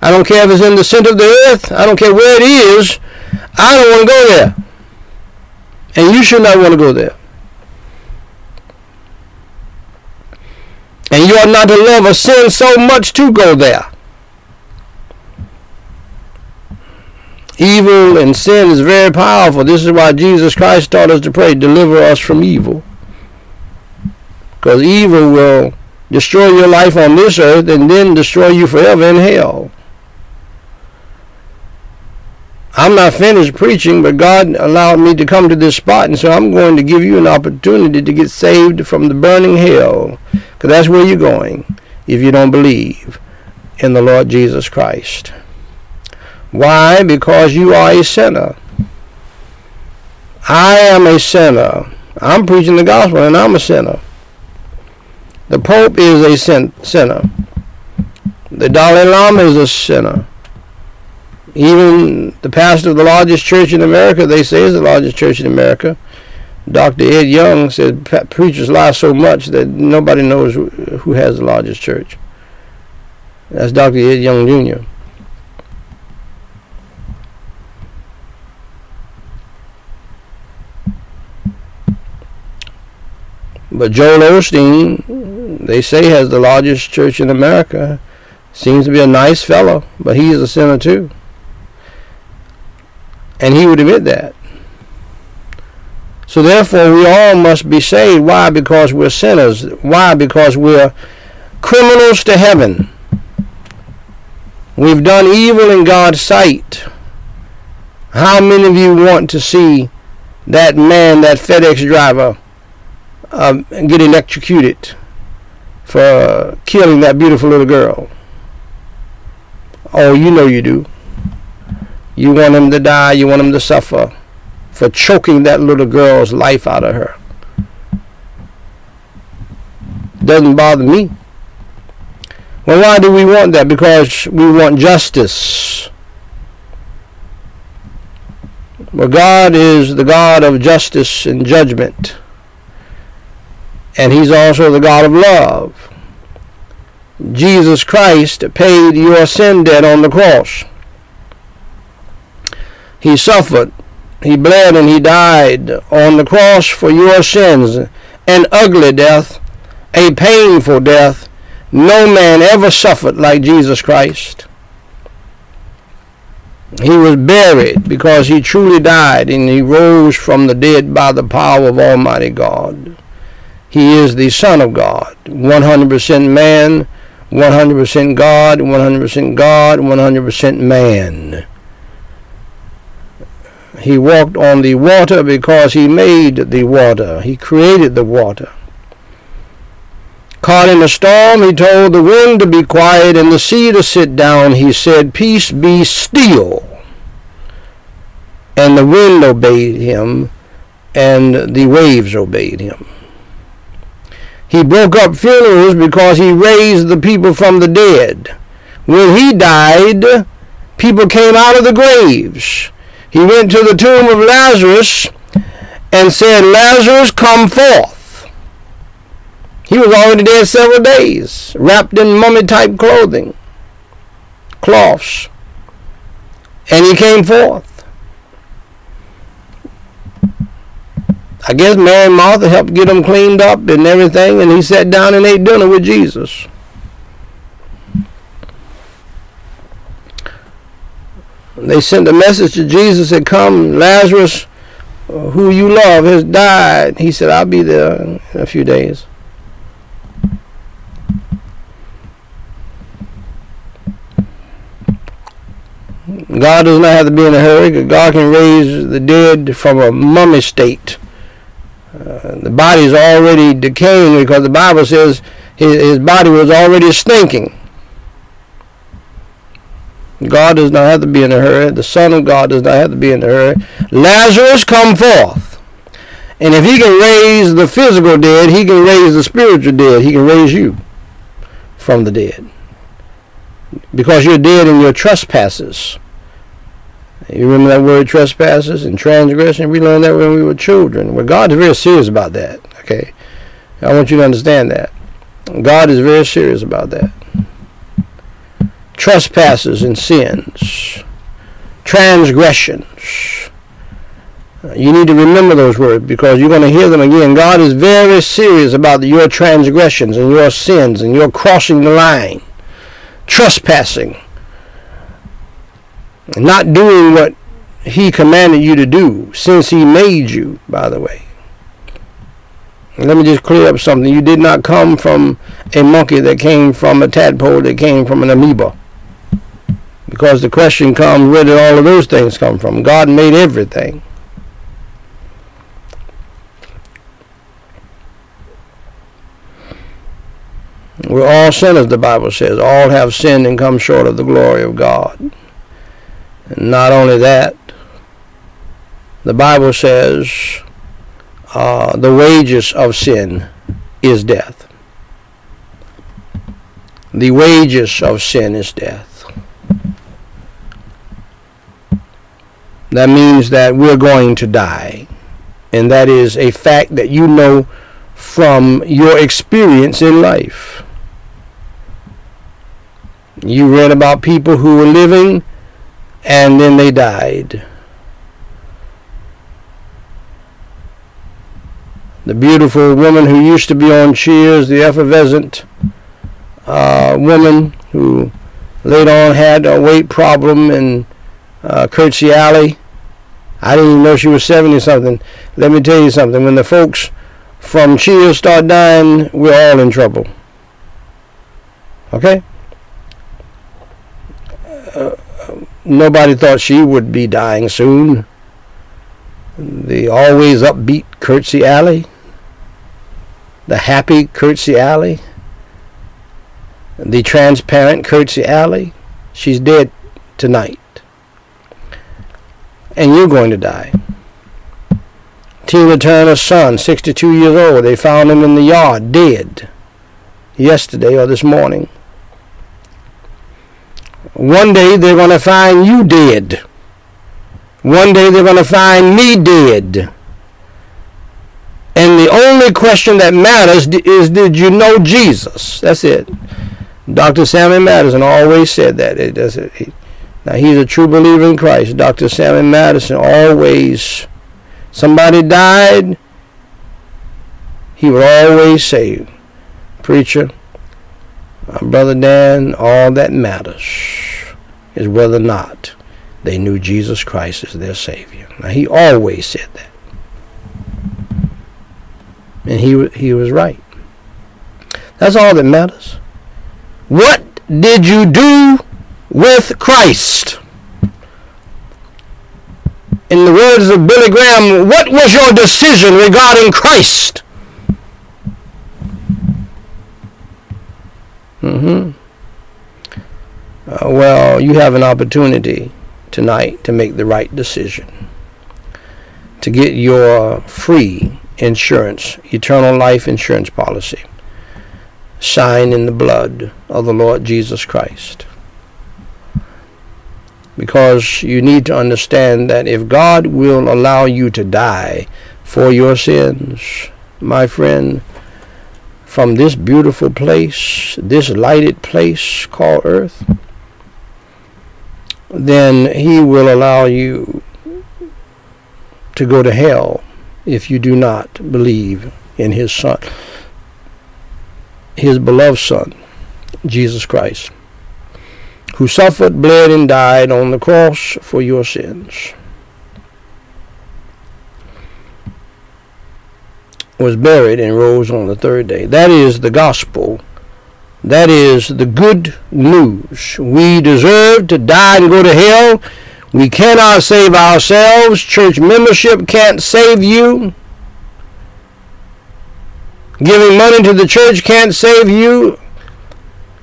I 0.00 0.10
don't 0.10 0.26
care 0.26 0.44
if 0.44 0.50
it's 0.50 0.62
in 0.62 0.76
the 0.76 0.84
center 0.84 1.10
of 1.10 1.18
the 1.18 1.48
earth. 1.48 1.72
I 1.72 1.86
don't 1.86 1.98
care 1.98 2.14
where 2.14 2.36
it 2.36 2.42
is. 2.42 2.98
I 3.56 3.74
don't 3.74 3.90
want 3.90 4.00
to 4.02 4.06
go 4.06 4.28
there. 4.28 4.56
And 5.96 6.14
you 6.14 6.22
should 6.22 6.42
not 6.42 6.58
want 6.58 6.70
to 6.70 6.76
go 6.76 6.92
there. 6.92 7.16
And 11.10 11.26
you 11.26 11.36
ought 11.36 11.48
not 11.48 11.68
to 11.68 11.76
love 11.76 12.04
a 12.04 12.14
sin 12.14 12.50
so 12.50 12.76
much 12.76 13.12
to 13.14 13.32
go 13.32 13.54
there. 13.54 13.90
Evil 17.58 18.18
and 18.18 18.36
sin 18.36 18.70
is 18.70 18.80
very 18.80 19.10
powerful. 19.10 19.64
This 19.64 19.84
is 19.84 19.90
why 19.90 20.12
Jesus 20.12 20.54
Christ 20.54 20.92
taught 20.92 21.10
us 21.10 21.20
to 21.22 21.32
pray, 21.32 21.54
deliver 21.54 21.96
us 21.96 22.20
from 22.20 22.44
evil. 22.44 22.84
Because 24.54 24.82
evil 24.82 25.32
will 25.32 25.74
destroy 26.10 26.48
your 26.48 26.68
life 26.68 26.96
on 26.96 27.16
this 27.16 27.38
earth 27.38 27.68
and 27.68 27.90
then 27.90 28.14
destroy 28.14 28.48
you 28.48 28.66
forever 28.66 29.04
in 29.04 29.16
hell. 29.16 29.70
I'm 32.74 32.94
not 32.94 33.14
finished 33.14 33.54
preaching, 33.54 34.02
but 34.02 34.16
God 34.16 34.54
allowed 34.54 35.00
me 35.00 35.14
to 35.16 35.26
come 35.26 35.48
to 35.48 35.56
this 35.56 35.76
spot, 35.76 36.04
and 36.06 36.18
so 36.18 36.30
I'm 36.30 36.52
going 36.52 36.76
to 36.76 36.82
give 36.84 37.02
you 37.02 37.18
an 37.18 37.26
opportunity 37.26 38.00
to 38.00 38.12
get 38.12 38.30
saved 38.30 38.86
from 38.86 39.08
the 39.08 39.14
burning 39.14 39.56
hell, 39.56 40.20
because 40.32 40.70
that's 40.70 40.88
where 40.88 41.04
you're 41.04 41.16
going 41.16 41.64
if 42.06 42.20
you 42.20 42.30
don't 42.30 42.52
believe 42.52 43.18
in 43.78 43.94
the 43.94 44.02
Lord 44.02 44.28
Jesus 44.28 44.68
Christ. 44.68 45.32
Why? 46.52 47.02
Because 47.02 47.54
you 47.54 47.74
are 47.74 47.90
a 47.90 48.04
sinner. 48.04 48.56
I 50.48 50.78
am 50.78 51.06
a 51.06 51.18
sinner. 51.18 51.92
I'm 52.20 52.46
preaching 52.46 52.76
the 52.76 52.84
gospel 52.84 53.18
and 53.18 53.36
I'm 53.36 53.54
a 53.54 53.60
sinner. 53.60 54.00
The 55.48 55.58
Pope 55.58 55.98
is 55.98 56.24
a 56.24 56.36
sin- 56.36 56.72
sinner. 56.82 57.22
The 58.50 58.68
Dalai 58.68 59.04
Lama 59.04 59.42
is 59.42 59.56
a 59.56 59.66
sinner. 59.66 60.26
Even 61.54 62.36
the 62.42 62.50
pastor 62.50 62.90
of 62.90 62.96
the 62.96 63.04
largest 63.04 63.44
church 63.44 63.72
in 63.72 63.82
America, 63.82 64.26
they 64.26 64.42
say 64.42 64.62
is 64.62 64.74
the 64.74 64.80
largest 64.82 65.16
church 65.16 65.40
in 65.40 65.46
America, 65.46 65.96
Dr. 66.70 67.04
Ed 67.04 67.28
Young 67.28 67.70
said 67.70 68.04
preachers 68.30 68.70
lie 68.70 68.90
so 68.90 69.14
much 69.14 69.46
that 69.46 69.66
nobody 69.66 70.22
knows 70.22 70.54
who 70.54 71.12
has 71.12 71.38
the 71.38 71.44
largest 71.44 71.80
church. 71.80 72.18
That's 73.50 73.72
Dr. 73.72 73.96
Ed 73.98 74.20
Young 74.20 74.46
Jr. 74.46 74.82
But 83.70 83.92
Joel 83.92 84.20
Osteen, 84.20 85.58
they 85.58 85.82
say, 85.82 86.06
has 86.06 86.30
the 86.30 86.40
largest 86.40 86.90
church 86.90 87.20
in 87.20 87.30
America. 87.30 88.00
Seems 88.52 88.86
to 88.86 88.90
be 88.90 89.00
a 89.00 89.06
nice 89.06 89.42
fellow, 89.42 89.84
but 90.00 90.16
he 90.16 90.30
is 90.30 90.40
a 90.40 90.48
sinner 90.48 90.78
too. 90.78 91.10
And 93.40 93.54
he 93.54 93.66
would 93.66 93.78
admit 93.78 94.04
that. 94.04 94.34
So 96.26 96.42
therefore, 96.42 96.92
we 96.92 97.06
all 97.06 97.34
must 97.36 97.70
be 97.70 97.80
saved. 97.80 98.24
Why? 98.24 98.50
Because 98.50 98.92
we're 98.92 99.10
sinners. 99.10 99.62
Why? 99.82 100.14
Because 100.14 100.56
we're 100.56 100.92
criminals 101.60 102.24
to 102.24 102.36
heaven. 102.36 102.90
We've 104.76 105.02
done 105.02 105.26
evil 105.26 105.70
in 105.70 105.84
God's 105.84 106.20
sight. 106.20 106.84
How 108.10 108.40
many 108.40 108.64
of 108.64 108.76
you 108.76 108.94
want 108.94 109.30
to 109.30 109.40
see 109.40 109.90
that 110.46 110.76
man, 110.76 111.20
that 111.22 111.38
FedEx 111.38 111.86
driver, 111.86 112.38
um, 113.30 113.64
get 113.70 114.00
electrocuted 114.00 114.94
for 115.84 116.58
killing 116.66 117.00
that 117.00 117.18
beautiful 117.18 117.48
little 117.48 117.66
girl. 117.66 118.08
Oh, 119.92 120.12
you 120.12 120.30
know 120.30 120.46
you 120.46 120.62
do. 120.62 120.86
You 122.14 122.34
want 122.34 122.54
him 122.54 122.70
to 122.70 122.80
die, 122.80 123.12
you 123.12 123.26
want 123.26 123.40
him 123.40 123.52
to 123.52 123.60
suffer 123.60 124.14
for 124.70 124.88
choking 124.88 125.44
that 125.44 125.60
little 125.60 125.86
girl's 125.86 126.32
life 126.32 126.66
out 126.66 126.84
of 126.84 126.94
her. 126.94 127.16
Doesn't 130.24 130.56
bother 130.56 130.84
me. 130.84 131.10
Well, 132.66 132.82
why 132.82 132.98
do 132.98 133.10
we 133.10 133.24
want 133.24 133.52
that? 133.52 133.66
Because 133.66 134.26
we 134.26 134.50
want 134.50 134.78
justice. 134.78 135.88
Well, 138.92 139.08
God 139.08 139.54
is 139.54 139.96
the 139.96 140.04
God 140.04 140.42
of 140.44 140.60
justice 140.60 141.24
and 141.24 141.46
judgment 141.46 142.16
and 143.98 144.12
he's 144.12 144.30
also 144.30 144.70
the 144.70 144.80
God 144.80 145.04
of 145.04 145.12
love. 145.12 145.92
Jesus 147.32 147.82
Christ 147.82 148.44
paid 148.54 148.94
your 148.94 149.26
sin 149.26 149.64
debt 149.64 149.84
on 149.84 150.02
the 150.02 150.08
cross. 150.08 150.64
He 153.00 153.16
suffered, 153.16 153.72
he 154.22 154.36
bled, 154.36 154.76
and 154.76 154.88
he 154.88 155.00
died 155.00 155.70
on 155.90 156.16
the 156.16 156.24
cross 156.24 156.68
for 156.68 156.90
your 156.90 157.22
sins. 157.24 157.76
An 158.26 158.46
ugly 158.52 158.92
death, 158.92 159.40
a 159.94 160.14
painful 160.14 160.80
death. 160.80 161.28
No 161.72 162.12
man 162.12 162.40
ever 162.40 162.70
suffered 162.70 163.16
like 163.16 163.42
Jesus 163.42 163.82
Christ. 163.82 164.46
He 166.80 166.96
was 166.96 167.16
buried 167.16 167.88
because 167.88 168.28
he 168.28 168.40
truly 168.40 168.78
died 168.78 169.28
and 169.28 169.48
he 169.48 169.62
rose 169.62 170.14
from 170.16 170.46
the 170.46 170.54
dead 170.54 170.94
by 170.94 171.12
the 171.12 171.24
power 171.24 171.68
of 171.68 171.78
Almighty 171.78 172.30
God. 172.30 172.96
He 173.70 173.92
is 173.92 174.14
the 174.14 174.30
Son 174.30 174.60
of 174.60 174.72
God, 174.72 175.16
100% 175.24 176.30
man, 176.30 176.88
100% 177.30 178.14
God, 178.14 178.58
100% 178.60 179.34
God, 179.34 179.78
100% 179.78 180.58
man. 180.58 181.46
He 183.80 183.98
walked 183.98 184.36
on 184.36 184.62
the 184.62 184.74
water 184.74 185.22
because 185.22 185.74
he 185.74 185.86
made 185.86 186.36
the 186.50 186.64
water. 186.64 187.20
He 187.20 187.36
created 187.36 187.94
the 187.94 188.04
water. 188.04 188.52
Caught 190.40 190.68
in 190.68 190.82
a 190.82 190.88
storm, 190.88 191.42
he 191.42 191.52
told 191.52 191.92
the 191.92 192.02
wind 192.02 192.40
to 192.40 192.46
be 192.46 192.62
quiet 192.62 193.16
and 193.16 193.30
the 193.30 193.38
sea 193.38 193.70
to 193.72 193.82
sit 193.82 194.16
down. 194.16 194.52
He 194.52 194.72
said, 194.72 195.14
Peace 195.14 195.50
be 195.50 195.84
still. 195.84 196.66
And 198.56 198.76
the 198.78 198.86
wind 198.86 199.22
obeyed 199.22 199.80
him, 199.80 200.30
and 200.94 201.54
the 201.54 201.66
waves 201.66 202.14
obeyed 202.16 202.60
him. 202.60 202.86
He 204.48 204.64
broke 204.64 204.96
up 204.96 205.14
funerals 205.14 205.74
because 205.74 206.18
he 206.18 206.32
raised 206.32 206.88
the 206.88 206.96
people 206.96 207.34
from 207.34 207.60
the 207.60 207.68
dead. 207.68 208.36
When 208.86 209.16
he 209.16 209.34
died, 209.34 210.26
people 210.78 211.06
came 211.06 211.36
out 211.36 211.58
of 211.58 211.64
the 211.64 211.72
graves. 211.72 212.70
He 213.10 213.18
went 213.18 213.50
to 213.52 213.62
the 213.62 213.76
tomb 213.76 214.08
of 214.08 214.18
Lazarus 214.26 215.08
and 215.92 216.12
said, 216.12 216.44
Lazarus, 216.44 217.10
come 217.10 217.48
forth. 217.48 218.26
He 219.64 219.78
was 219.78 219.88
already 219.88 220.24
dead 220.24 220.48
several 220.48 220.80
days, 220.80 221.54
wrapped 221.58 221.98
in 221.98 222.18
mummy 222.18 222.42
type 222.42 222.78
clothing, 222.78 223.34
cloths. 224.62 225.28
And 226.70 226.86
he 226.86 226.94
came 226.94 227.22
forth. 227.22 227.67
I 231.48 231.54
guess 231.54 231.78
Mary 231.78 232.08
and 232.08 232.14
Martha 232.14 232.46
helped 232.46 232.74
get 232.74 232.90
him 232.90 233.02
cleaned 233.02 233.40
up 233.40 233.66
and 233.68 233.86
everything, 233.86 234.42
and 234.42 234.50
he 234.50 234.60
sat 234.60 234.90
down 234.90 235.14
and 235.14 235.24
ate 235.24 235.44
dinner 235.44 235.66
with 235.66 235.82
Jesus. 235.82 236.46
They 241.56 241.80
sent 241.80 242.06
a 242.06 242.12
message 242.12 242.52
to 242.52 242.68
Jesus 242.68 243.08
that 243.10 243.24
come, 243.24 243.78
Lazarus, 243.78 244.46
who 245.06 245.48
you 245.48 245.70
love, 245.70 246.04
has 246.04 246.22
died. 246.22 246.98
He 246.98 247.10
said, 247.10 247.30
I'll 247.30 247.46
be 247.46 247.62
there 247.62 247.98
in 248.02 248.20
a 248.34 248.44
few 248.44 248.62
days. 248.62 249.06
God 256.28 256.64
does 256.64 256.78
not 256.78 256.92
have 256.92 257.06
to 257.06 257.10
be 257.10 257.24
in 257.24 257.32
a 257.32 257.40
hurry. 257.40 257.84
God 257.84 258.12
can 258.12 258.30
raise 258.30 258.86
the 258.86 259.00
dead 259.00 259.56
from 259.56 259.80
a 259.80 259.90
mummy 259.90 260.42
state. 260.42 260.98
Uh, 261.94 262.36
the 262.36 262.50
body 262.50 262.82
is 262.82 262.92
already 262.92 263.54
decaying 263.54 264.18
because 264.20 264.42
the 264.42 264.50
Bible 264.50 264.84
says 264.84 265.22
his, 265.56 265.80
his 265.80 265.98
body 265.98 266.30
was 266.30 266.50
already 266.50 266.92
stinking. 266.92 267.58
God 270.26 270.56
does 270.56 270.70
not 270.70 270.82
have 270.82 271.00
to 271.02 271.06
be 271.06 271.22
in 271.22 271.32
a 271.32 271.40
hurry. 271.40 271.70
The 271.70 271.82
Son 271.82 272.12
of 272.12 272.24
God 272.24 272.50
does 272.50 272.62
not 272.62 272.74
have 272.74 272.90
to 272.90 272.96
be 272.96 273.12
in 273.12 273.22
a 273.22 273.26
hurry. 273.26 273.54
Lazarus, 273.90 274.64
come 274.64 274.96
forth. 274.96 275.60
And 276.40 276.54
if 276.54 276.64
he 276.64 276.78
can 276.78 277.00
raise 277.00 277.54
the 277.54 277.66
physical 277.66 278.16
dead, 278.18 278.50
he 278.50 278.64
can 278.64 278.84
raise 278.84 279.14
the 279.14 279.24
spiritual 279.24 279.72
dead. 279.72 280.02
He 280.02 280.12
can 280.12 280.26
raise 280.26 280.52
you 280.52 280.76
from 281.76 282.04
the 282.04 282.10
dead. 282.10 282.48
Because 283.94 284.24
you're 284.24 284.38
dead 284.38 284.66
in 284.66 284.80
your 284.80 284.92
trespasses. 284.92 285.98
You 287.30 287.50
remember 287.50 287.68
that 287.68 287.82
word 287.82 288.08
trespasses 288.08 288.84
and 288.84 288.98
transgression? 288.98 289.70
We 289.70 289.80
learned 289.80 290.04
that 290.04 290.16
when 290.16 290.34
we 290.34 290.42
were 290.42 290.54
children. 290.54 291.14
Well, 291.14 291.26
God 291.26 291.52
is 291.52 291.58
very 291.58 291.74
serious 291.74 292.08
about 292.08 292.32
that. 292.32 292.60
Okay? 292.80 293.12
I 293.82 293.92
want 293.92 294.10
you 294.10 294.16
to 294.16 294.24
understand 294.24 294.70
that. 294.70 294.92
God 295.62 295.90
is 295.90 296.00
very 296.00 296.24
serious 296.24 296.62
about 296.62 296.90
that 296.90 297.12
trespasses 298.98 299.84
and 299.84 299.96
sins, 299.96 301.02
transgressions. 301.84 302.84
You 304.76 304.92
need 304.92 305.06
to 305.06 305.14
remember 305.14 305.54
those 305.54 305.78
words 305.78 306.04
because 306.04 306.40
you're 306.40 306.48
going 306.48 306.62
to 306.62 306.68
hear 306.68 306.88
them 306.90 307.00
again. 307.00 307.32
God 307.32 307.60
is 307.60 307.72
very 307.72 308.20
serious 308.20 308.74
about 308.74 309.02
your 309.04 309.28
transgressions 309.28 310.16
and 310.16 310.30
your 310.30 310.50
sins 310.50 311.00
and 311.00 311.14
your 311.14 311.30
crossing 311.30 311.80
the 311.82 311.90
line, 311.90 312.42
trespassing, 313.26 314.16
not 316.36 316.72
doing 316.72 317.14
what 317.14 317.34
He 317.82 318.10
commanded 318.10 318.62
you 318.62 318.76
to 318.76 318.86
do 318.86 319.32
since 319.32 319.70
He 319.70 319.84
made 319.84 320.30
you, 320.30 320.60
by 320.68 320.88
the 320.88 321.00
way. 321.00 321.22
Let 322.98 323.16
me 323.16 323.22
just 323.22 323.44
clear 323.44 323.68
up 323.72 323.78
something. 323.78 324.12
You 324.12 324.20
did 324.20 324.40
not 324.40 324.64
come 324.64 324.96
from 324.96 325.38
a 325.74 325.84
monkey 325.84 326.18
that 326.18 326.40
came 326.40 326.72
from 326.72 327.00
a 327.00 327.08
tadpole 327.08 327.62
that 327.62 327.78
came 327.78 328.04
from 328.04 328.24
an 328.24 328.30
amoeba. 328.30 328.76
Because 330.08 330.42
the 330.42 330.50
question 330.50 330.94
comes, 330.94 331.30
where 331.30 331.44
did 331.44 331.58
all 331.58 331.78
of 331.78 331.84
those 331.84 332.06
things 332.06 332.36
come 332.36 332.58
from? 332.58 332.82
God 332.82 333.08
made 333.08 333.34
everything. 333.34 334.02
We're 341.08 341.26
all 341.26 341.52
sinners, 341.52 341.86
the 341.86 341.98
Bible 341.98 342.32
says. 342.32 342.58
All 342.58 342.90
have 342.90 343.14
sinned 343.14 343.46
and 343.46 343.56
come 343.56 343.78
short 343.78 344.08
of 344.08 344.16
the 344.16 344.24
glory 344.24 344.64
of 344.64 344.74
God. 344.74 345.32
And 346.48 346.70
not 346.70 346.92
only 346.92 347.18
that, 347.18 347.56
the 349.24 349.34
Bible 349.34 349.72
says 349.72 350.62
uh, 351.54 351.96
the 351.96 352.14
wages 352.14 352.72
of 352.72 352.96
sin 352.96 353.46
is 354.02 354.24
death. 354.24 354.68
The 357.12 357.30
wages 357.30 358.02
of 358.02 358.22
sin 358.22 358.54
is 358.54 358.72
death. 358.72 359.24
That 362.90 363.08
means 363.08 363.50
that 363.50 363.76
we're 363.76 363.96
going 363.96 364.34
to 364.36 364.46
die. 364.46 365.08
And 365.72 365.90
that 365.90 366.08
is 366.08 366.36
a 366.36 366.50
fact 366.50 366.94
that 366.96 367.10
you 367.10 367.26
know 367.26 367.64
from 368.14 368.82
your 368.86 369.18
experience 369.18 370.00
in 370.00 370.22
life. 370.22 370.82
You 373.44 373.74
read 373.74 373.90
about 373.90 374.22
people 374.22 374.56
who 374.56 374.76
were 374.76 374.86
living 374.86 375.42
and 376.24 376.60
then 376.60 376.76
they 376.76 376.90
died. 376.90 377.64
The 382.26 382.34
beautiful 382.34 382.94
woman 382.94 383.26
who 383.26 383.40
used 383.40 383.68
to 383.68 383.74
be 383.74 383.90
on 383.90 384.12
Cheers, 384.12 384.68
the 384.68 384.82
effervescent 384.82 385.64
uh, 386.66 387.16
woman 387.18 387.72
who 387.92 388.30
later 388.84 389.10
on 389.10 389.34
had 389.34 389.64
a 389.64 389.80
weight 389.80 390.08
problem 390.10 390.70
and 390.70 391.06
uh, 391.62 391.86
Kirstie 391.86 392.32
Alley. 392.32 392.76
I 393.62 393.76
didn't 393.76 393.90
even 393.90 394.02
know 394.02 394.16
she 394.16 394.28
was 394.28 394.44
70 394.44 394.78
something. 394.80 395.20
Let 395.56 395.72
me 395.72 395.80
tell 395.80 396.02
you 396.02 396.10
something. 396.10 396.44
When 396.44 396.54
the 396.54 396.64
folks 396.64 397.10
from 397.60 397.96
Cheers 397.96 398.38
start 398.38 398.68
dying, 398.68 399.30
we're 399.32 399.70
all 399.72 399.80
in 399.80 399.90
trouble. 399.90 400.26
Okay? 402.12 402.42
Uh, 404.94 405.16
nobody 405.88 406.34
thought 406.34 406.60
she 406.60 406.82
would 406.82 407.10
be 407.10 407.26
dying 407.26 407.68
soon. 407.68 408.26
The 409.58 410.08
always 410.08 410.62
upbeat 410.62 411.04
Kirstie 411.20 411.62
Alley. 411.62 412.04
The 413.66 413.78
happy 413.78 414.26
Kirstie 414.26 414.78
Alley. 414.78 415.18
The 416.98 417.22
transparent 417.22 418.06
Kirstie 418.06 418.44
Alley. 418.44 418.92
She's 419.32 419.60
dead 419.60 419.90
tonight 420.36 420.78
and 422.98 423.14
you're 423.14 423.28
going 423.28 423.50
to 423.50 423.56
die. 423.56 423.92
Tina 425.66 425.96
Turner's 425.96 426.40
son, 426.40 426.78
62 426.78 427.32
years 427.32 427.54
old, 427.54 427.84
they 427.84 427.94
found 427.94 428.30
him 428.30 428.42
in 428.42 428.56
the 428.56 428.62
yard, 428.62 429.12
dead, 429.12 429.68
yesterday 430.56 431.16
or 431.16 431.26
this 431.26 431.44
morning. 431.44 431.88
One 434.38 434.72
day 434.72 434.96
they're 434.96 435.16
going 435.16 435.30
to 435.30 435.40
find 435.40 435.84
you 435.84 436.04
dead. 436.04 436.62
One 437.82 438.12
day 438.12 438.30
they're 438.30 438.44
going 438.44 438.56
to 438.56 438.64
find 438.64 439.16
me 439.16 439.36
dead. 439.36 440.12
And 441.96 442.20
the 442.20 442.30
only 442.30 442.72
question 442.72 443.18
that 443.18 443.34
matters 443.34 443.88
is 443.88 444.30
did 444.30 444.56
you 444.56 444.70
know 444.70 445.00
Jesus? 445.00 445.80
That's 445.80 446.04
it. 446.04 446.30
Dr. 447.12 447.44
Samuel 447.44 447.80
Madison 447.80 448.22
always 448.22 448.70
said 448.70 448.96
that. 448.98 449.18
It 449.18 449.36
it. 449.36 449.92
Now 450.44 450.54
he's 450.54 450.76
a 450.76 450.86
true 450.86 451.08
believer 451.08 451.50
in 451.50 451.56
Christ. 451.56 451.96
Dr. 451.96 452.28
Samuel 452.28 452.62
Madison 452.62 453.16
always, 453.16 454.28
somebody 454.92 455.42
died, 455.42 456.16
he 457.96 458.08
would 458.08 458.22
always 458.22 458.84
say, 458.84 459.26
Preacher, 460.04 460.50
Uh, 461.68 461.84
Brother 461.84 462.14
Dan, 462.14 462.74
all 462.74 463.12
that 463.12 463.32
matters 463.32 463.82
is 464.94 465.06
whether 465.08 465.36
or 465.36 465.40
not 465.40 465.94
they 466.44 466.58
knew 466.58 466.78
Jesus 466.78 467.24
Christ 467.24 467.64
as 467.64 467.74
their 467.74 467.94
Savior. 467.94 468.48
Now 468.60 468.68
he 468.68 468.86
always 468.86 469.46
said 469.46 469.68
that. 469.74 469.90
And 472.64 472.80
he, 472.80 473.08
he 473.08 473.34
was 473.34 473.50
right. 473.50 473.82
That's 475.18 475.36
all 475.36 475.54
that 475.54 475.64
matters. 475.64 476.14
What 477.08 477.42
did 477.68 478.06
you 478.06 478.26
do 478.26 478.78
with 479.30 479.78
Christ. 479.78 480.58
in 483.30 483.44
the 483.44 483.52
words 483.52 483.90
of 483.90 484.06
Billy 484.06 484.30
Graham, 484.30 484.88
what 484.88 485.10
was 485.10 485.34
your 485.34 485.52
decision 485.52 486.14
regarding 486.14 486.72
Christ? 486.72 487.42
Mm-hmm. 491.62 492.10
Uh, 493.90 494.10
well, 494.10 494.60
you 494.60 494.74
have 494.74 494.94
an 494.94 495.02
opportunity 495.02 495.90
tonight 496.30 496.84
to 496.84 496.92
make 496.92 497.16
the 497.16 497.24
right 497.24 497.54
decision. 497.54 498.28
To 499.62 499.70
get 499.70 499.94
your 499.94 500.60
free 500.62 501.38
insurance, 501.58 502.38
eternal 502.52 502.96
life 502.96 503.26
insurance 503.26 503.70
policy, 503.70 504.22
signed 505.40 505.92
in 505.92 506.06
the 506.06 506.12
blood 506.12 506.72
of 506.88 507.06
the 507.06 507.14
Lord 507.14 507.44
Jesus 507.44 507.84
Christ. 507.84 508.46
Because 510.76 511.42
you 511.42 511.60
need 511.60 511.86
to 511.86 511.96
understand 511.96 512.70
that 512.70 512.86
if 512.86 513.08
God 513.08 513.46
will 513.46 513.92
allow 513.92 514.26
you 514.26 514.48
to 514.50 514.62
die 514.62 515.26
for 515.64 515.90
your 515.90 516.14
sins, 516.14 517.08
my 517.40 517.66
friend, 517.66 518.22
from 519.28 519.56
this 519.56 519.76
beautiful 519.76 520.30
place, 520.30 521.14
this 521.22 521.50
lighted 521.50 522.00
place 522.00 522.64
called 522.64 523.02
earth, 523.04 523.44
then 525.50 526.18
he 526.18 526.40
will 526.40 526.74
allow 526.74 527.04
you 527.04 527.62
to 529.34 529.44
go 529.44 529.62
to 529.62 529.70
hell 529.70 530.24
if 530.64 530.90
you 530.90 530.98
do 530.98 531.14
not 531.14 531.70
believe 531.70 532.32
in 532.56 532.72
his 532.72 532.90
son, 532.90 533.18
his 535.14 535.38
beloved 535.38 535.78
son, 535.78 536.14
Jesus 536.86 537.26
Christ, 537.26 537.70
who 538.96 539.06
suffered, 539.06 539.60
bled, 539.60 539.90
and 539.90 540.08
died 540.08 540.50
on 540.50 540.70
the 540.70 540.78
cross 540.78 541.36
for 541.42 541.60
your 541.60 541.84
sins. 541.84 542.54
Was 547.18 547.36
buried 547.36 547.80
and 547.80 547.96
rose 547.96 548.30
on 548.30 548.46
the 548.46 548.56
third 548.56 548.86
day. 548.86 549.04
That 549.06 549.30
is 549.30 549.60
the 549.60 549.70
gospel. 549.70 550.40
That 551.24 551.50
is 551.50 551.88
the 551.88 552.06
good 552.06 552.54
news. 552.70 553.58
We 553.58 554.00
deserve 554.00 554.68
to 554.68 554.78
die 554.78 555.16
and 555.16 555.28
go 555.28 555.42
to 555.42 555.52
hell. 555.52 556.00
We 556.52 556.70
cannot 556.70 557.22
save 557.22 557.54
ourselves. 557.54 558.40
Church 558.40 558.78
membership 558.78 559.46
can't 559.48 559.82
save 559.82 560.22
you. 560.22 560.74
Giving 563.38 563.76
money 563.78 564.02
to 564.02 564.12
the 564.12 564.26
church 564.26 564.64
can't 564.64 564.94
save 564.94 565.28
you. 565.28 565.78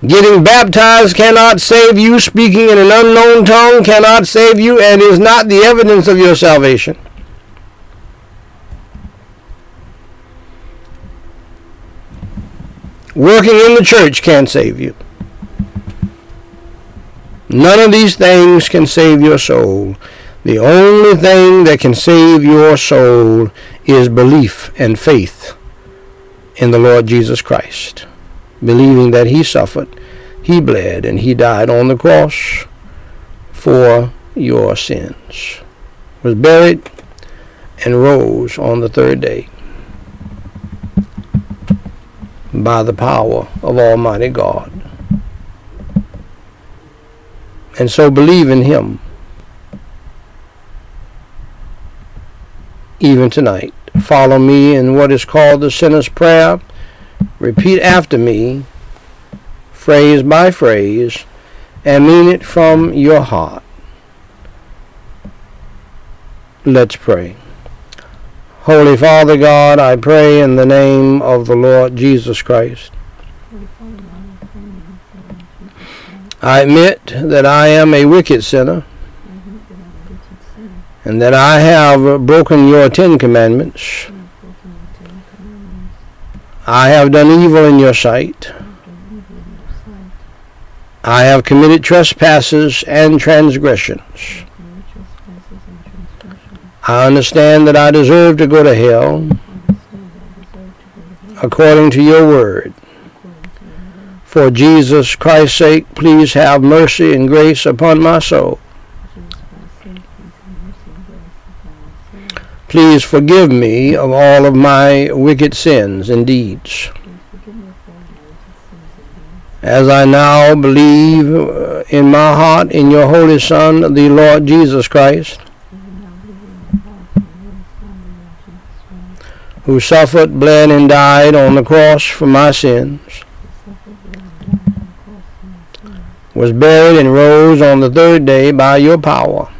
Getting 0.05 0.43
baptized 0.43 1.15
cannot 1.15 1.59
save 1.59 1.97
you. 1.97 2.19
Speaking 2.19 2.69
in 2.69 2.77
an 2.77 2.91
unknown 2.91 3.45
tongue 3.45 3.83
cannot 3.83 4.27
save 4.27 4.59
you 4.59 4.79
and 4.79 5.01
is 5.01 5.17
not 5.17 5.47
the 5.47 5.59
evidence 5.59 6.07
of 6.07 6.17
your 6.17 6.35
salvation. 6.35 6.97
Working 13.15 13.55
in 13.55 13.75
the 13.75 13.83
church 13.83 14.21
can't 14.21 14.49
save 14.49 14.77
you. 14.77 14.93
None 17.47 17.79
of 17.79 17.93
these 17.93 18.17
things 18.17 18.67
can 18.67 18.85
save 18.85 19.21
your 19.21 19.37
soul. 19.37 19.95
The 20.43 20.59
only 20.59 21.15
thing 21.15 21.63
that 21.63 21.79
can 21.79 21.93
save 21.93 22.43
your 22.43 22.75
soul 22.75 23.51
is 23.85 24.09
belief 24.09 24.69
and 24.77 24.99
faith 24.99 25.55
in 26.57 26.71
the 26.71 26.79
Lord 26.79 27.07
Jesus 27.07 27.41
Christ. 27.41 28.05
Believing 28.63 29.11
that 29.11 29.27
he 29.27 29.43
suffered, 29.43 29.87
he 30.43 30.59
bled, 30.59 31.05
and 31.05 31.21
he 31.21 31.33
died 31.33 31.69
on 31.69 31.87
the 31.87 31.95
cross 31.95 32.65
for 33.53 34.11
your 34.35 34.75
sins. 34.75 35.61
Was 36.21 36.35
buried 36.35 36.91
and 37.85 38.01
rose 38.01 38.57
on 38.57 38.81
the 38.81 38.89
third 38.89 39.21
day 39.21 39.47
by 42.63 42.83
the 42.83 42.93
power 42.93 43.47
of 43.61 43.77
Almighty 43.77 44.29
God. 44.29 44.71
And 47.77 47.91
so 47.91 48.09
believe 48.09 48.49
in 48.49 48.61
Him 48.63 48.99
even 52.99 53.29
tonight. 53.29 53.73
Follow 54.01 54.39
me 54.39 54.75
in 54.75 54.95
what 54.95 55.11
is 55.11 55.25
called 55.25 55.61
the 55.61 55.71
sinner's 55.71 56.09
prayer. 56.09 56.59
Repeat 57.39 57.81
after 57.81 58.17
me, 58.17 58.65
phrase 59.71 60.23
by 60.23 60.51
phrase, 60.51 61.25
and 61.83 62.07
mean 62.07 62.29
it 62.29 62.43
from 62.43 62.93
your 62.93 63.21
heart. 63.21 63.63
Let's 66.65 66.95
pray. 66.95 67.35
Holy 68.65 68.97
Father 68.97 69.37
God, 69.37 69.77
I 69.77 69.95
pray 69.95 70.41
in 70.41 70.55
the 70.55 70.65
name 70.65 71.21
of 71.21 71.45
the 71.45 71.55
Lord 71.55 71.95
Jesus 71.95 72.41
Christ. 72.41 72.91
I 76.41 76.61
admit 76.61 77.05
that 77.05 77.45
I 77.45 77.67
am 77.67 77.93
a 77.93 78.05
wicked 78.05 78.43
sinner 78.43 78.83
and 81.03 81.21
that 81.21 81.35
I 81.35 81.59
have 81.59 82.25
broken 82.25 82.67
your 82.67 82.89
Ten 82.89 83.19
Commandments. 83.19 84.07
I 86.65 86.89
have 86.89 87.11
done 87.11 87.29
evil 87.43 87.65
in 87.65 87.77
your 87.77 87.93
sight. 87.93 88.51
I 91.03 91.25
have 91.25 91.43
committed 91.43 91.83
trespasses 91.83 92.83
and 92.87 93.19
transgressions. 93.19 94.44
I 96.87 97.07
understand 97.07 97.67
that 97.67 97.75
I 97.75 97.89
deserve 97.89 98.37
to 98.37 98.45
go 98.45 98.61
to 98.61 98.75
hell 98.75 99.27
according 101.41 101.89
to 101.91 102.01
your 102.03 102.27
word. 102.27 102.73
For 104.23 104.51
Jesus 104.51 105.15
Christ's 105.15 105.57
sake, 105.57 105.95
please 105.95 106.33
have 106.33 106.61
mercy 106.61 107.13
and 107.13 107.27
grace 107.27 107.65
upon 107.65 108.03
my 108.03 108.19
soul. 108.19 108.59
Please 112.67 113.03
forgive 113.03 113.51
me 113.51 113.95
of 113.95 114.11
all 114.11 114.45
of 114.45 114.55
my 114.55 115.09
wicked 115.11 115.53
sins 115.55 116.09
and 116.09 116.27
deeds. 116.27 116.89
As 119.63 119.89
I 119.89 120.05
now 120.05 120.53
believe 120.53 121.33
uh, 121.33 121.83
in 121.89 122.11
my 122.11 122.33
heart 122.35 122.71
in 122.71 122.91
your 122.91 123.07
Holy 123.07 123.39
Son, 123.39 123.93
the 123.95 124.09
Lord 124.09 124.45
Jesus 124.45 124.87
Christ, 124.87 125.39
who 129.65 129.79
suffered, 129.79 130.39
bled, 130.39 130.69
and 130.69 130.89
died 130.89 131.33
on 131.33 131.55
the 131.55 131.63
cross 131.63 132.03
for 132.03 132.27
my 132.27 132.51
sins, 132.51 133.01
was 136.35 136.51
buried 136.51 136.99
and 136.99 137.11
rose 137.11 137.61
on 137.61 137.79
the 137.79 137.89
third 137.89 138.25
day 138.25 138.51
by 138.51 138.77
your 138.77 138.97
power. 138.97 139.51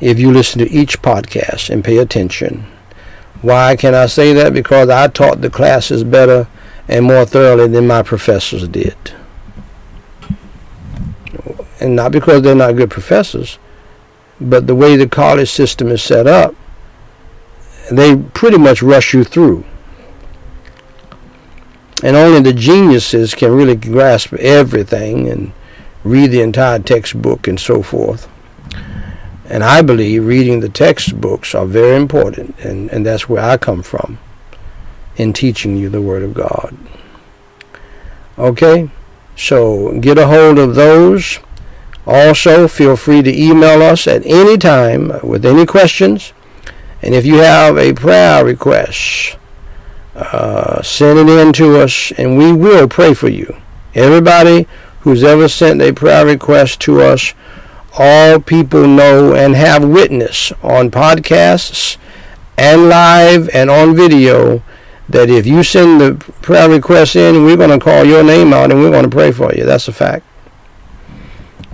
if 0.00 0.18
you 0.18 0.32
listen 0.32 0.58
to 0.58 0.70
each 0.70 1.00
podcast 1.00 1.70
and 1.70 1.84
pay 1.84 1.98
attention 1.98 2.66
why 3.42 3.76
can 3.76 3.94
I 3.94 4.06
say 4.06 4.32
that? 4.34 4.54
Because 4.54 4.88
I 4.88 5.08
taught 5.08 5.40
the 5.40 5.50
classes 5.50 6.04
better 6.04 6.48
and 6.88 7.04
more 7.04 7.26
thoroughly 7.26 7.68
than 7.68 7.86
my 7.86 8.02
professors 8.02 8.66
did. 8.68 8.96
And 11.80 11.96
not 11.96 12.12
because 12.12 12.42
they're 12.42 12.54
not 12.54 12.76
good 12.76 12.90
professors, 12.90 13.58
but 14.40 14.66
the 14.68 14.74
way 14.74 14.96
the 14.96 15.08
college 15.08 15.50
system 15.50 15.88
is 15.88 16.02
set 16.02 16.26
up, 16.26 16.54
they 17.90 18.16
pretty 18.16 18.58
much 18.58 18.82
rush 18.82 19.12
you 19.12 19.24
through. 19.24 19.64
And 22.04 22.16
only 22.16 22.40
the 22.40 22.52
geniuses 22.52 23.34
can 23.34 23.52
really 23.52 23.76
grasp 23.76 24.32
everything 24.34 25.28
and 25.28 25.52
read 26.04 26.30
the 26.30 26.40
entire 26.40 26.78
textbook 26.78 27.46
and 27.46 27.58
so 27.58 27.82
forth. 27.82 28.28
And 29.52 29.62
I 29.62 29.82
believe 29.82 30.24
reading 30.24 30.60
the 30.60 30.70
textbooks 30.70 31.54
are 31.54 31.66
very 31.66 31.94
important, 31.94 32.58
and, 32.60 32.90
and 32.90 33.04
that's 33.04 33.28
where 33.28 33.44
I 33.44 33.58
come 33.58 33.82
from 33.82 34.18
in 35.16 35.34
teaching 35.34 35.76
you 35.76 35.90
the 35.90 36.00
Word 36.00 36.22
of 36.22 36.32
God. 36.32 36.74
Okay? 38.38 38.90
So 39.36 40.00
get 40.00 40.16
a 40.16 40.26
hold 40.26 40.58
of 40.58 40.74
those. 40.74 41.38
Also, 42.06 42.66
feel 42.66 42.96
free 42.96 43.20
to 43.20 43.30
email 43.30 43.82
us 43.82 44.06
at 44.06 44.24
any 44.24 44.56
time 44.56 45.20
with 45.22 45.44
any 45.44 45.66
questions. 45.66 46.32
And 47.02 47.14
if 47.14 47.26
you 47.26 47.36
have 47.36 47.76
a 47.76 47.92
prayer 47.92 48.42
request, 48.42 49.36
uh, 50.14 50.80
send 50.80 51.18
it 51.18 51.28
in 51.28 51.52
to 51.52 51.78
us 51.78 52.10
and 52.16 52.38
we 52.38 52.54
will 52.54 52.88
pray 52.88 53.12
for 53.12 53.28
you. 53.28 53.54
Everybody 53.94 54.66
who's 55.00 55.22
ever 55.22 55.46
sent 55.46 55.82
a 55.82 55.92
prayer 55.92 56.24
request 56.24 56.80
to 56.82 57.02
us 57.02 57.34
all 57.98 58.40
people 58.40 58.86
know 58.86 59.34
and 59.34 59.54
have 59.54 59.84
witness 59.84 60.52
on 60.62 60.90
podcasts 60.90 61.96
and 62.56 62.88
live 62.88 63.48
and 63.50 63.70
on 63.70 63.94
video 63.94 64.62
that 65.08 65.28
if 65.28 65.46
you 65.46 65.62
send 65.62 66.00
the 66.00 66.14
prayer 66.40 66.68
request 66.68 67.16
in, 67.16 67.44
we're 67.44 67.56
going 67.56 67.70
to 67.70 67.78
call 67.78 68.04
your 68.04 68.22
name 68.22 68.52
out 68.52 68.70
and 68.70 68.80
we're 68.80 68.90
going 68.90 69.04
to 69.04 69.10
pray 69.10 69.30
for 69.30 69.54
you. 69.54 69.64
That's 69.64 69.88
a 69.88 69.92
fact. 69.92 70.24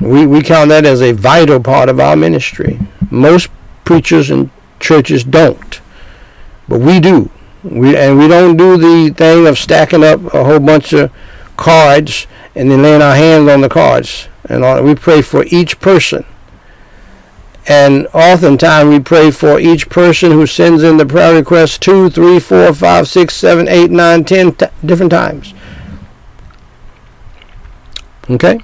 We, 0.01 0.27
we 0.27 0.43
count 0.43 0.71
that 0.71 0.85
as 0.85 1.03
a 1.03 1.13
vital 1.13 1.61
part 1.61 1.89
of 1.89 2.01
our 2.01 2.17
ministry. 2.17 2.79
Most 3.11 3.51
preachers 3.85 4.31
and 4.31 4.51
churches 4.81 5.25
don't, 5.25 5.81
but 6.69 6.81
we 6.81 7.01
do. 7.01 7.31
We, 7.63 7.97
and 7.97 8.19
we 8.19 8.29
don't 8.29 8.57
do 8.57 8.77
the 8.77 9.13
thing 9.15 9.47
of 9.47 9.59
stacking 9.59 10.05
up 10.05 10.33
a 10.33 10.45
whole 10.45 10.61
bunch 10.61 10.93
of 10.93 11.13
cards 11.57 12.27
and 12.55 12.71
then 12.71 12.83
laying 12.83 13.03
our 13.03 13.17
hands 13.17 13.49
on 13.49 13.61
the 13.61 13.69
cards 13.69 14.29
and 14.49 14.85
we 14.85 14.95
pray 14.95 15.23
for 15.23 15.45
each 15.47 15.81
person. 15.81 16.25
And 17.67 18.07
oftentimes 18.15 18.89
we 18.89 18.99
pray 19.01 19.31
for 19.31 19.61
each 19.61 19.91
person 19.91 20.33
who 20.33 20.47
sends 20.47 20.83
in 20.83 20.97
the 20.97 21.05
prayer 21.05 21.35
request 21.35 21.83
two, 21.83 22.09
three, 22.09 22.41
four, 22.41 22.73
five, 22.73 23.09
six, 23.09 23.35
seven, 23.35 23.69
eight, 23.69 23.91
nine, 23.91 24.25
ten 24.25 24.53
t- 24.55 24.67
different 24.85 25.11
times. 25.11 25.53
Okay? 28.31 28.61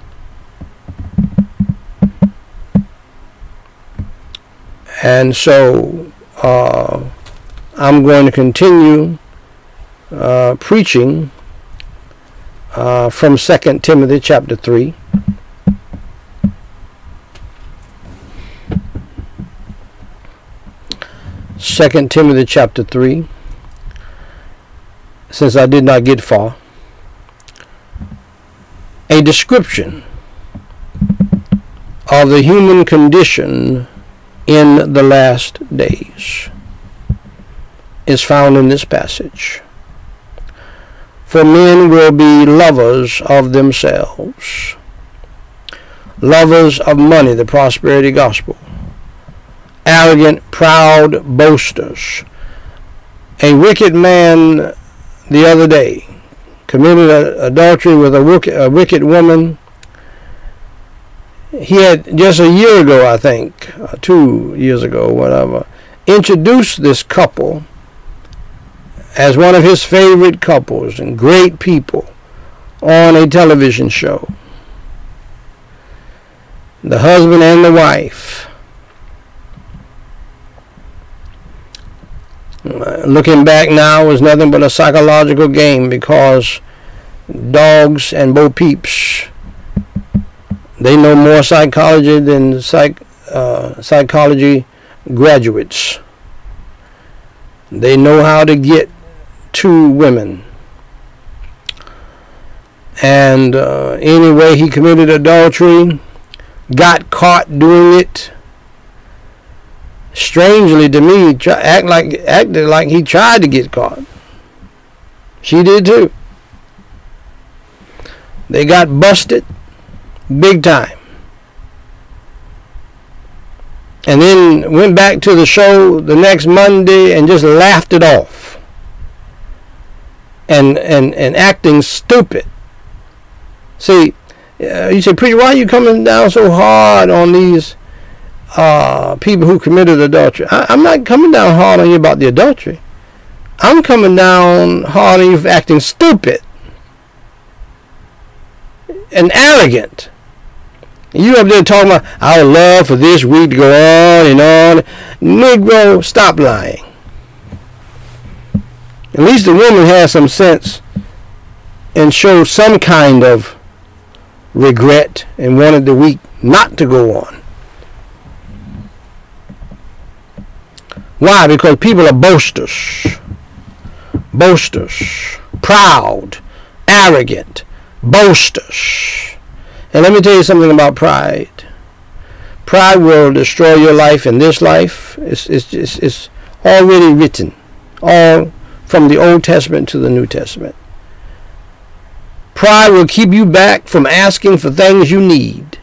And 5.03 5.35
so 5.35 6.11
uh, 6.41 7.03
I'm 7.77 8.03
going 8.03 8.25
to 8.25 8.31
continue 8.31 9.19
uh, 10.11 10.55
preaching 10.59 11.29
uh, 12.75 13.09
from 13.09 13.37
2 13.37 13.79
Timothy 13.79 14.19
chapter 14.19 14.55
3. 14.55 14.93
Second 21.65 22.11
Timothy 22.11 22.45
chapter 22.45 22.83
3, 22.83 23.27
since 25.31 25.55
I 25.55 25.65
did 25.65 25.83
not 25.83 26.03
get 26.03 26.21
far, 26.21 26.57
a 29.09 29.23
description 29.23 30.03
of 32.11 32.29
the 32.29 32.43
human 32.43 32.85
condition 32.85 33.87
in 34.45 34.93
the 34.93 35.01
last 35.01 35.57
days 35.75 36.49
is 38.05 38.21
found 38.21 38.57
in 38.57 38.69
this 38.69 38.85
passage. 38.85 39.63
For 41.25 41.43
men 41.43 41.89
will 41.89 42.11
be 42.11 42.45
lovers 42.45 43.21
of 43.25 43.53
themselves, 43.53 44.75
lovers 46.21 46.79
of 46.79 46.99
money, 46.99 47.33
the 47.33 47.43
prosperity 47.43 48.11
gospel, 48.11 48.55
arrogant, 49.85 50.41
proud 50.51 51.37
boasters. 51.37 52.23
A 53.41 53.53
wicked 53.53 53.93
man 53.93 54.73
the 55.29 55.45
other 55.45 55.67
day 55.67 56.05
committed 56.67 57.37
adultery 57.37 57.95
with 57.95 58.15
a 58.15 58.23
wicked, 58.23 58.59
a 58.59 58.69
wicked 58.69 59.03
woman, 59.03 59.57
he 61.51 61.75
had 61.75 62.17
just 62.17 62.39
a 62.39 62.51
year 62.51 62.81
ago, 62.81 63.07
I 63.07 63.17
think, 63.17 63.77
uh, 63.79 63.95
two 64.01 64.55
years 64.57 64.83
ago, 64.83 65.13
whatever, 65.13 65.65
introduced 66.07 66.81
this 66.81 67.03
couple 67.03 67.63
as 69.17 69.37
one 69.37 69.55
of 69.55 69.63
his 69.63 69.83
favorite 69.83 70.41
couples 70.41 70.99
and 70.99 71.17
great 71.17 71.59
people 71.59 72.09
on 72.81 73.15
a 73.15 73.27
television 73.27 73.89
show. 73.89 74.27
The 76.83 76.99
husband 76.99 77.41
and 77.41 77.63
the 77.63 77.71
wife. 77.71 78.47
Looking 82.65 83.45
back 83.45 83.69
now 83.69 84.05
was 84.05 84.21
nothing 84.21 84.51
but 84.51 84.63
a 84.63 84.69
psychological 84.69 85.47
game 85.47 85.89
because 85.89 86.59
dogs 87.51 88.11
and 88.11 88.33
Bo 88.33 88.49
Peeps 88.49 89.27
they 90.79 90.97
know 90.97 91.15
more 91.15 91.41
psychology 91.41 92.19
than 92.19 92.61
psych, 92.61 93.01
uh, 93.31 93.81
psychology 93.81 94.65
graduates. 95.13 95.99
They 97.71 97.95
know 97.95 98.23
how 98.23 98.43
to 98.43 98.55
get 98.55 98.89
to 99.53 99.89
women. 99.89 100.43
And 103.01 103.55
uh, 103.55 103.97
anyway, 104.01 104.57
he 104.57 104.69
committed 104.69 105.09
adultery, 105.09 105.99
got 106.75 107.09
caught 107.09 107.57
doing 107.57 107.99
it. 107.99 108.31
Strangely 110.15 110.87
to 110.87 111.01
me, 111.01 111.33
try, 111.33 111.59
act 111.59 111.85
like 111.85 112.13
acted 112.21 112.67
like 112.67 112.87
he 112.87 113.03
tried 113.03 113.41
to 113.41 113.49
get 113.49 113.69
caught. 113.69 113.99
She 115.41 115.61
did 115.61 115.85
too. 115.85 116.09
They 118.49 118.63
got 118.63 118.97
busted 118.97 119.43
big 120.39 120.63
time. 120.63 120.97
And 124.07 124.21
then 124.21 124.71
went 124.71 124.95
back 124.95 125.19
to 125.21 125.35
the 125.35 125.45
show 125.45 125.99
the 125.99 126.15
next 126.15 126.45
Monday 126.45 127.17
and 127.17 127.27
just 127.27 127.43
laughed 127.43 127.91
it 127.91 128.03
off. 128.03 128.57
And 130.47 130.77
and 130.77 131.13
and 131.13 131.35
acting 131.35 131.81
stupid. 131.81 132.45
See, 133.77 134.13
uh, 134.61 134.87
you 134.87 135.01
say, 135.01 135.13
preacher, 135.13 135.35
why 135.35 135.47
are 135.47 135.55
you 135.55 135.67
coming 135.67 136.05
down 136.05 136.29
so 136.29 136.51
hard 136.51 137.09
on 137.09 137.33
these 137.33 137.75
uh, 138.55 139.15
people 139.17 139.47
who 139.47 139.59
committed 139.59 139.99
adultery? 139.99 140.47
I, 140.49 140.67
I'm 140.69 140.83
not 140.83 141.05
coming 141.05 141.31
down 141.31 141.55
hard 141.55 141.79
on 141.79 141.89
you 141.89 141.95
about 141.95 142.19
the 142.19 142.27
adultery. 142.27 142.79
I'm 143.59 143.83
coming 143.83 144.15
down 144.15 144.83
hard 144.83 145.21
on 145.21 145.31
you 145.31 145.37
for 145.37 145.47
acting 145.47 145.79
stupid 145.79 146.41
and 149.11 149.31
arrogant. 149.33 150.09
You 151.13 151.35
up 151.37 151.47
there 151.47 151.63
talking 151.63 151.91
about 151.91 152.05
I 152.19 152.43
would 152.43 152.53
love 152.53 152.87
for 152.87 152.97
this 152.97 153.23
week 153.23 153.51
to 153.51 153.55
go 153.55 153.69
on 153.69 154.27
and 154.27 154.41
on. 154.41 154.83
Negro, 155.21 156.03
stop 156.03 156.39
lying. 156.39 156.83
At 159.13 159.21
least 159.21 159.45
the 159.45 159.53
woman 159.53 159.85
has 159.85 160.11
some 160.11 160.27
sense 160.27 160.81
and 161.95 162.13
showed 162.13 162.45
some 162.45 162.79
kind 162.79 163.23
of 163.23 163.55
regret 164.53 165.25
and 165.37 165.57
wanted 165.57 165.85
the 165.85 165.95
week 165.95 166.19
not 166.43 166.77
to 166.77 166.85
go 166.85 167.17
on. 167.17 167.41
Why? 171.19 171.47
Because 171.47 171.77
people 171.77 172.07
are 172.07 172.13
boasters. 172.13 173.05
Boasters. 174.33 175.37
Proud. 175.61 176.37
Arrogant. 176.87 177.63
Boasters. 178.03 179.35
And 179.93 180.03
let 180.03 180.11
me 180.11 180.21
tell 180.21 180.35
you 180.35 180.43
something 180.43 180.71
about 180.71 180.95
pride. 180.95 181.49
Pride 182.65 182.97
will 182.97 183.31
destroy 183.31 183.75
your 183.75 183.93
life 183.93 184.25
in 184.25 184.39
this 184.39 184.61
life. 184.61 185.17
It's, 185.19 185.49
it's, 185.49 185.73
it's, 185.73 185.99
it's 185.99 186.29
already 186.65 187.13
written, 187.13 187.53
all 188.01 188.51
from 188.85 189.07
the 189.07 189.17
Old 189.17 189.43
Testament 189.43 189.87
to 189.89 189.99
the 189.99 190.09
New 190.09 190.25
Testament. 190.25 190.75
Pride 192.55 192.89
will 192.89 193.07
keep 193.07 193.31
you 193.31 193.45
back 193.45 193.87
from 193.87 194.05
asking 194.05 194.57
for 194.57 194.71
things 194.71 195.11
you 195.11 195.21
need, 195.21 195.77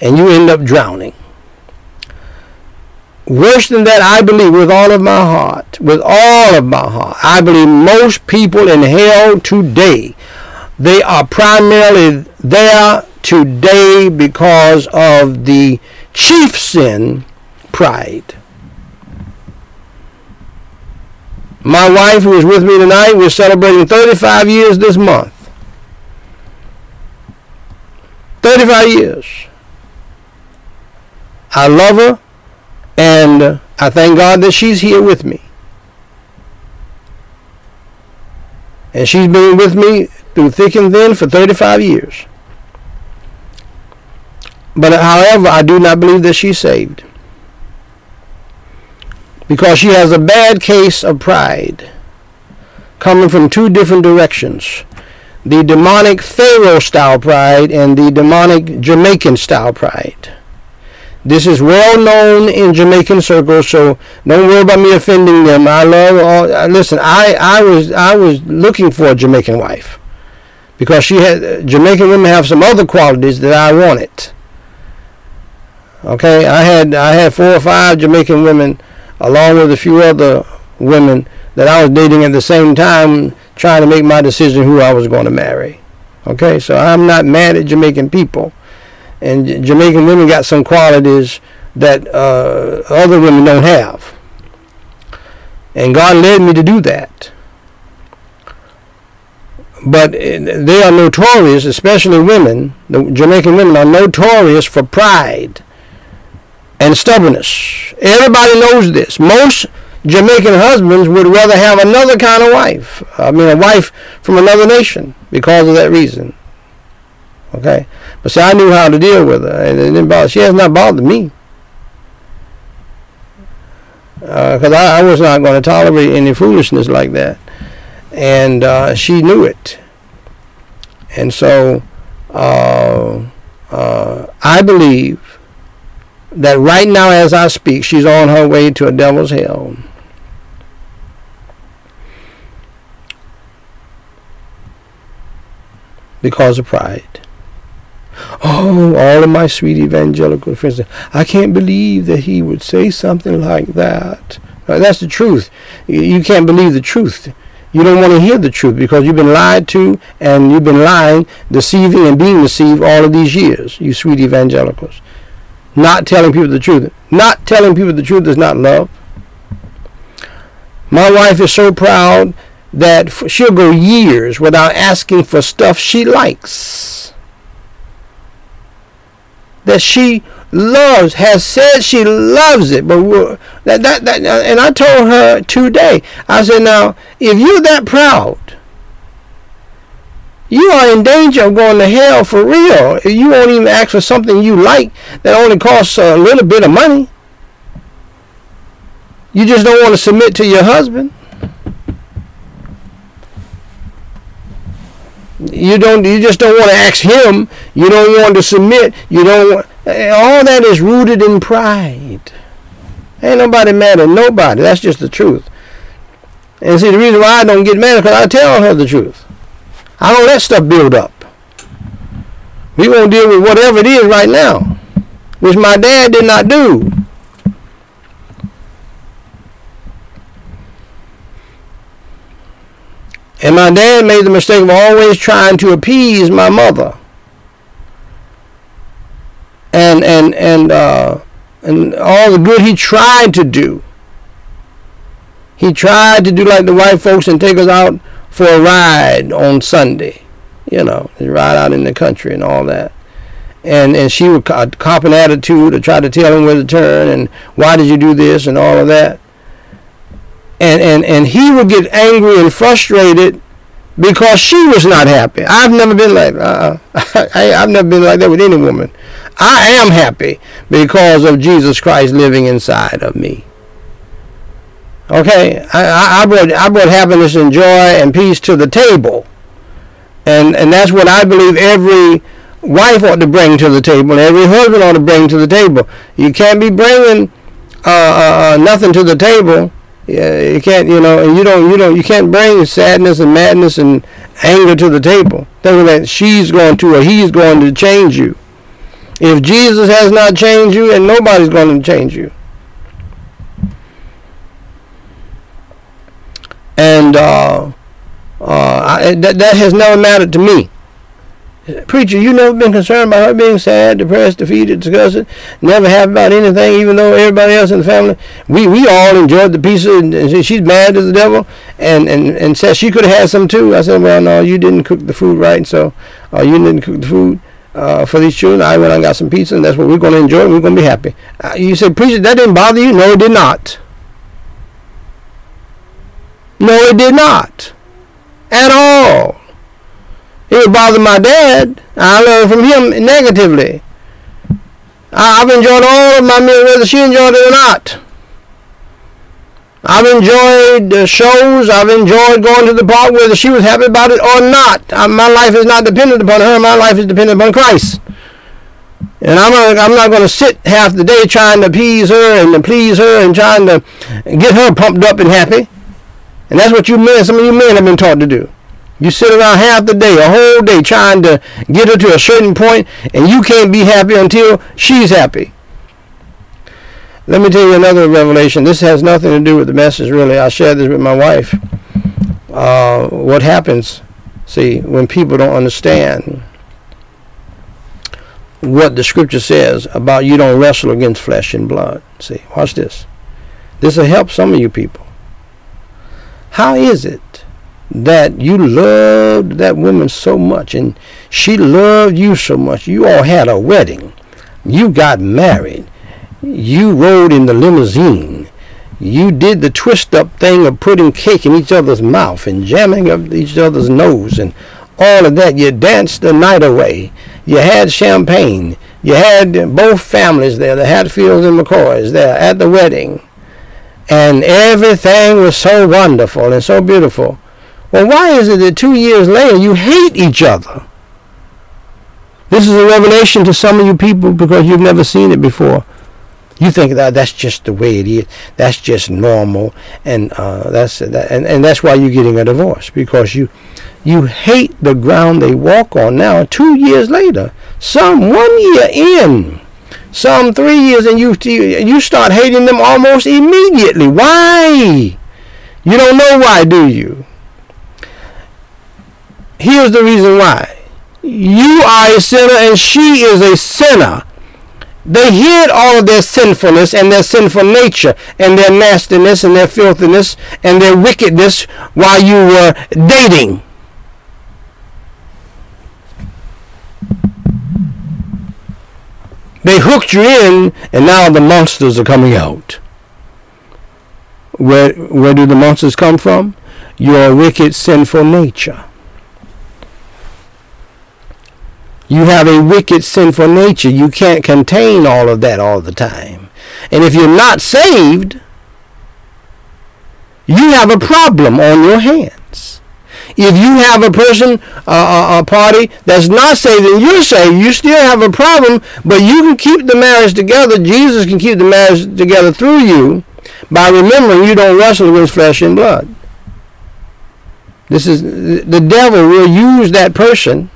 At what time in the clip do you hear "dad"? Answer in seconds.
225.76-226.12, 233.70-234.04, 341.18-341.80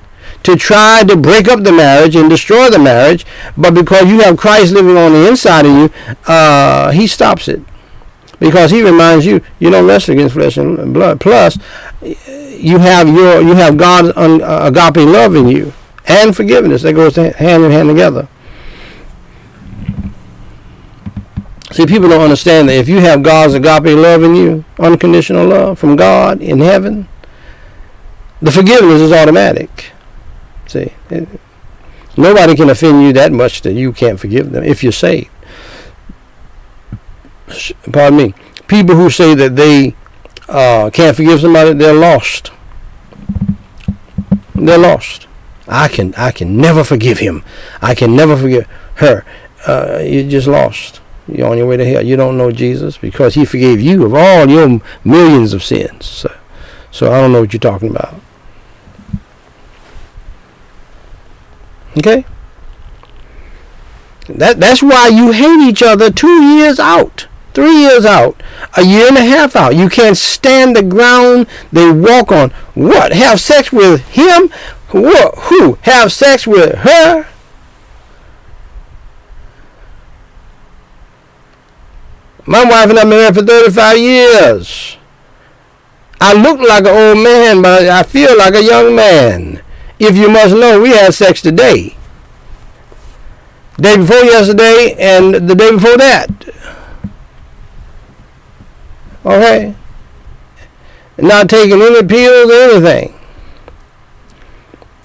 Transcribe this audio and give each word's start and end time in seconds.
to 0.44 0.56
try 0.56 1.02
to 1.02 1.16
break 1.16 1.48
up 1.48 1.64
the 1.64 1.72
marriage 1.72 2.14
and 2.14 2.30
destroy 2.30 2.70
the 2.70 2.78
marriage, 2.78 3.26
but 3.56 3.74
because 3.74 4.08
you 4.08 4.20
have 4.20 4.36
Christ 4.36 4.72
living 4.72 4.96
on 4.96 5.12
the 5.12 5.28
inside 5.28 5.66
of 5.66 5.72
you, 5.72 6.14
uh, 6.26 6.90
he 6.92 7.06
stops 7.06 7.48
it. 7.48 7.60
Because 8.38 8.70
he 8.70 8.82
reminds 8.82 9.24
you, 9.24 9.40
you 9.58 9.70
don't 9.70 9.86
wrestle 9.86 10.12
against 10.12 10.34
flesh 10.34 10.56
and 10.56 10.92
blood. 10.92 11.20
Plus, 11.20 11.58
you 12.02 12.78
have 12.78 13.08
your 13.08 13.40
you 13.40 13.54
have 13.54 13.76
God's 13.76 14.08
uh, 14.16 14.60
agape 14.62 15.06
love 15.06 15.34
in 15.34 15.48
you 15.48 15.72
and 16.06 16.36
forgiveness. 16.36 16.82
That 16.82 16.92
goes 16.92 17.16
hand 17.16 17.64
in 17.64 17.70
hand 17.70 17.88
together. 17.88 18.28
See, 21.72 21.86
people 21.86 22.08
don't 22.08 22.22
understand 22.22 22.68
that 22.68 22.76
if 22.76 22.88
you 22.88 22.98
have 23.00 23.22
God's 23.22 23.54
agape 23.54 23.96
love 23.96 24.22
in 24.22 24.34
you, 24.34 24.64
unconditional 24.78 25.46
love 25.46 25.78
from 25.78 25.96
God 25.96 26.42
in 26.42 26.60
heaven, 26.60 27.08
the 28.42 28.52
forgiveness 28.52 29.00
is 29.00 29.12
automatic. 29.12 29.93
See, 30.74 30.92
it, 31.08 31.28
nobody 32.16 32.56
can 32.56 32.68
offend 32.68 33.00
you 33.00 33.12
that 33.12 33.30
much 33.30 33.62
that 33.62 33.74
you 33.74 33.92
can't 33.92 34.18
forgive 34.18 34.50
them 34.50 34.64
if 34.64 34.82
you're 34.82 34.90
saved. 34.90 35.30
Pardon 37.92 38.16
me. 38.16 38.34
People 38.66 38.96
who 38.96 39.08
say 39.08 39.36
that 39.36 39.54
they 39.54 39.94
uh, 40.48 40.90
can't 40.92 41.16
forgive 41.16 41.38
somebody, 41.38 41.74
they're 41.74 41.94
lost. 41.94 42.50
They're 44.56 44.76
lost. 44.76 45.28
I 45.68 45.86
can 45.86 46.12
I 46.16 46.32
can 46.32 46.56
never 46.56 46.82
forgive 46.82 47.18
him. 47.18 47.44
I 47.80 47.94
can 47.94 48.16
never 48.16 48.36
forgive 48.36 48.66
her. 48.96 49.24
Uh, 49.68 50.00
you're 50.02 50.28
just 50.28 50.48
lost. 50.48 51.00
You're 51.28 51.48
on 51.48 51.56
your 51.56 51.68
way 51.68 51.76
to 51.76 51.84
hell. 51.84 52.02
You 52.04 52.16
don't 52.16 52.36
know 52.36 52.50
Jesus 52.50 52.98
because 52.98 53.34
he 53.34 53.44
forgave 53.44 53.80
you 53.80 54.04
of 54.06 54.12
all 54.12 54.50
your 54.50 54.80
millions 55.04 55.52
of 55.52 55.62
sins. 55.62 56.04
So, 56.04 56.36
so 56.90 57.12
I 57.12 57.20
don't 57.20 57.30
know 57.30 57.42
what 57.42 57.52
you're 57.52 57.60
talking 57.60 57.90
about. 57.90 58.20
Okay? 61.96 62.24
That 64.28 64.58
that's 64.58 64.82
why 64.82 65.08
you 65.08 65.32
hate 65.32 65.68
each 65.68 65.82
other 65.82 66.10
two 66.10 66.42
years 66.42 66.80
out, 66.80 67.26
three 67.52 67.82
years 67.82 68.06
out, 68.06 68.42
a 68.76 68.82
year 68.82 69.08
and 69.08 69.18
a 69.18 69.24
half 69.24 69.54
out. 69.54 69.76
You 69.76 69.88
can't 69.88 70.16
stand 70.16 70.74
the 70.74 70.82
ground 70.82 71.46
they 71.70 71.90
walk 71.90 72.32
on. 72.32 72.50
What? 72.74 73.12
Have 73.12 73.40
sex 73.40 73.70
with 73.70 74.00
him? 74.08 74.48
Who? 74.88 75.78
Have 75.82 76.12
sex 76.12 76.46
with 76.46 76.74
her? 76.76 77.26
My 82.46 82.62
wife 82.62 82.90
and 82.90 82.98
I 82.98 83.02
have 83.02 83.08
been 83.08 83.08
married 83.08 83.34
for 83.34 83.42
35 83.42 83.98
years. 83.98 84.96
I 86.20 86.34
look 86.34 86.60
like 86.60 86.84
an 86.84 87.16
old 87.16 87.24
man, 87.24 87.62
but 87.62 87.88
I 87.88 88.02
feel 88.02 88.36
like 88.36 88.54
a 88.54 88.62
young 88.62 88.94
man. 88.94 89.63
If 90.06 90.18
you 90.18 90.28
must 90.28 90.54
know, 90.54 90.82
we 90.82 90.90
had 90.90 91.14
sex 91.14 91.40
today. 91.40 91.96
Day 93.78 93.96
before 93.96 94.18
yesterday 94.18 94.94
and 94.98 95.48
the 95.48 95.54
day 95.54 95.70
before 95.70 95.96
that. 95.96 96.30
Okay? 99.24 99.74
Not 101.16 101.48
taking 101.48 101.80
any 101.80 102.06
pills 102.06 102.50
or 102.50 102.54
anything. 102.54 103.18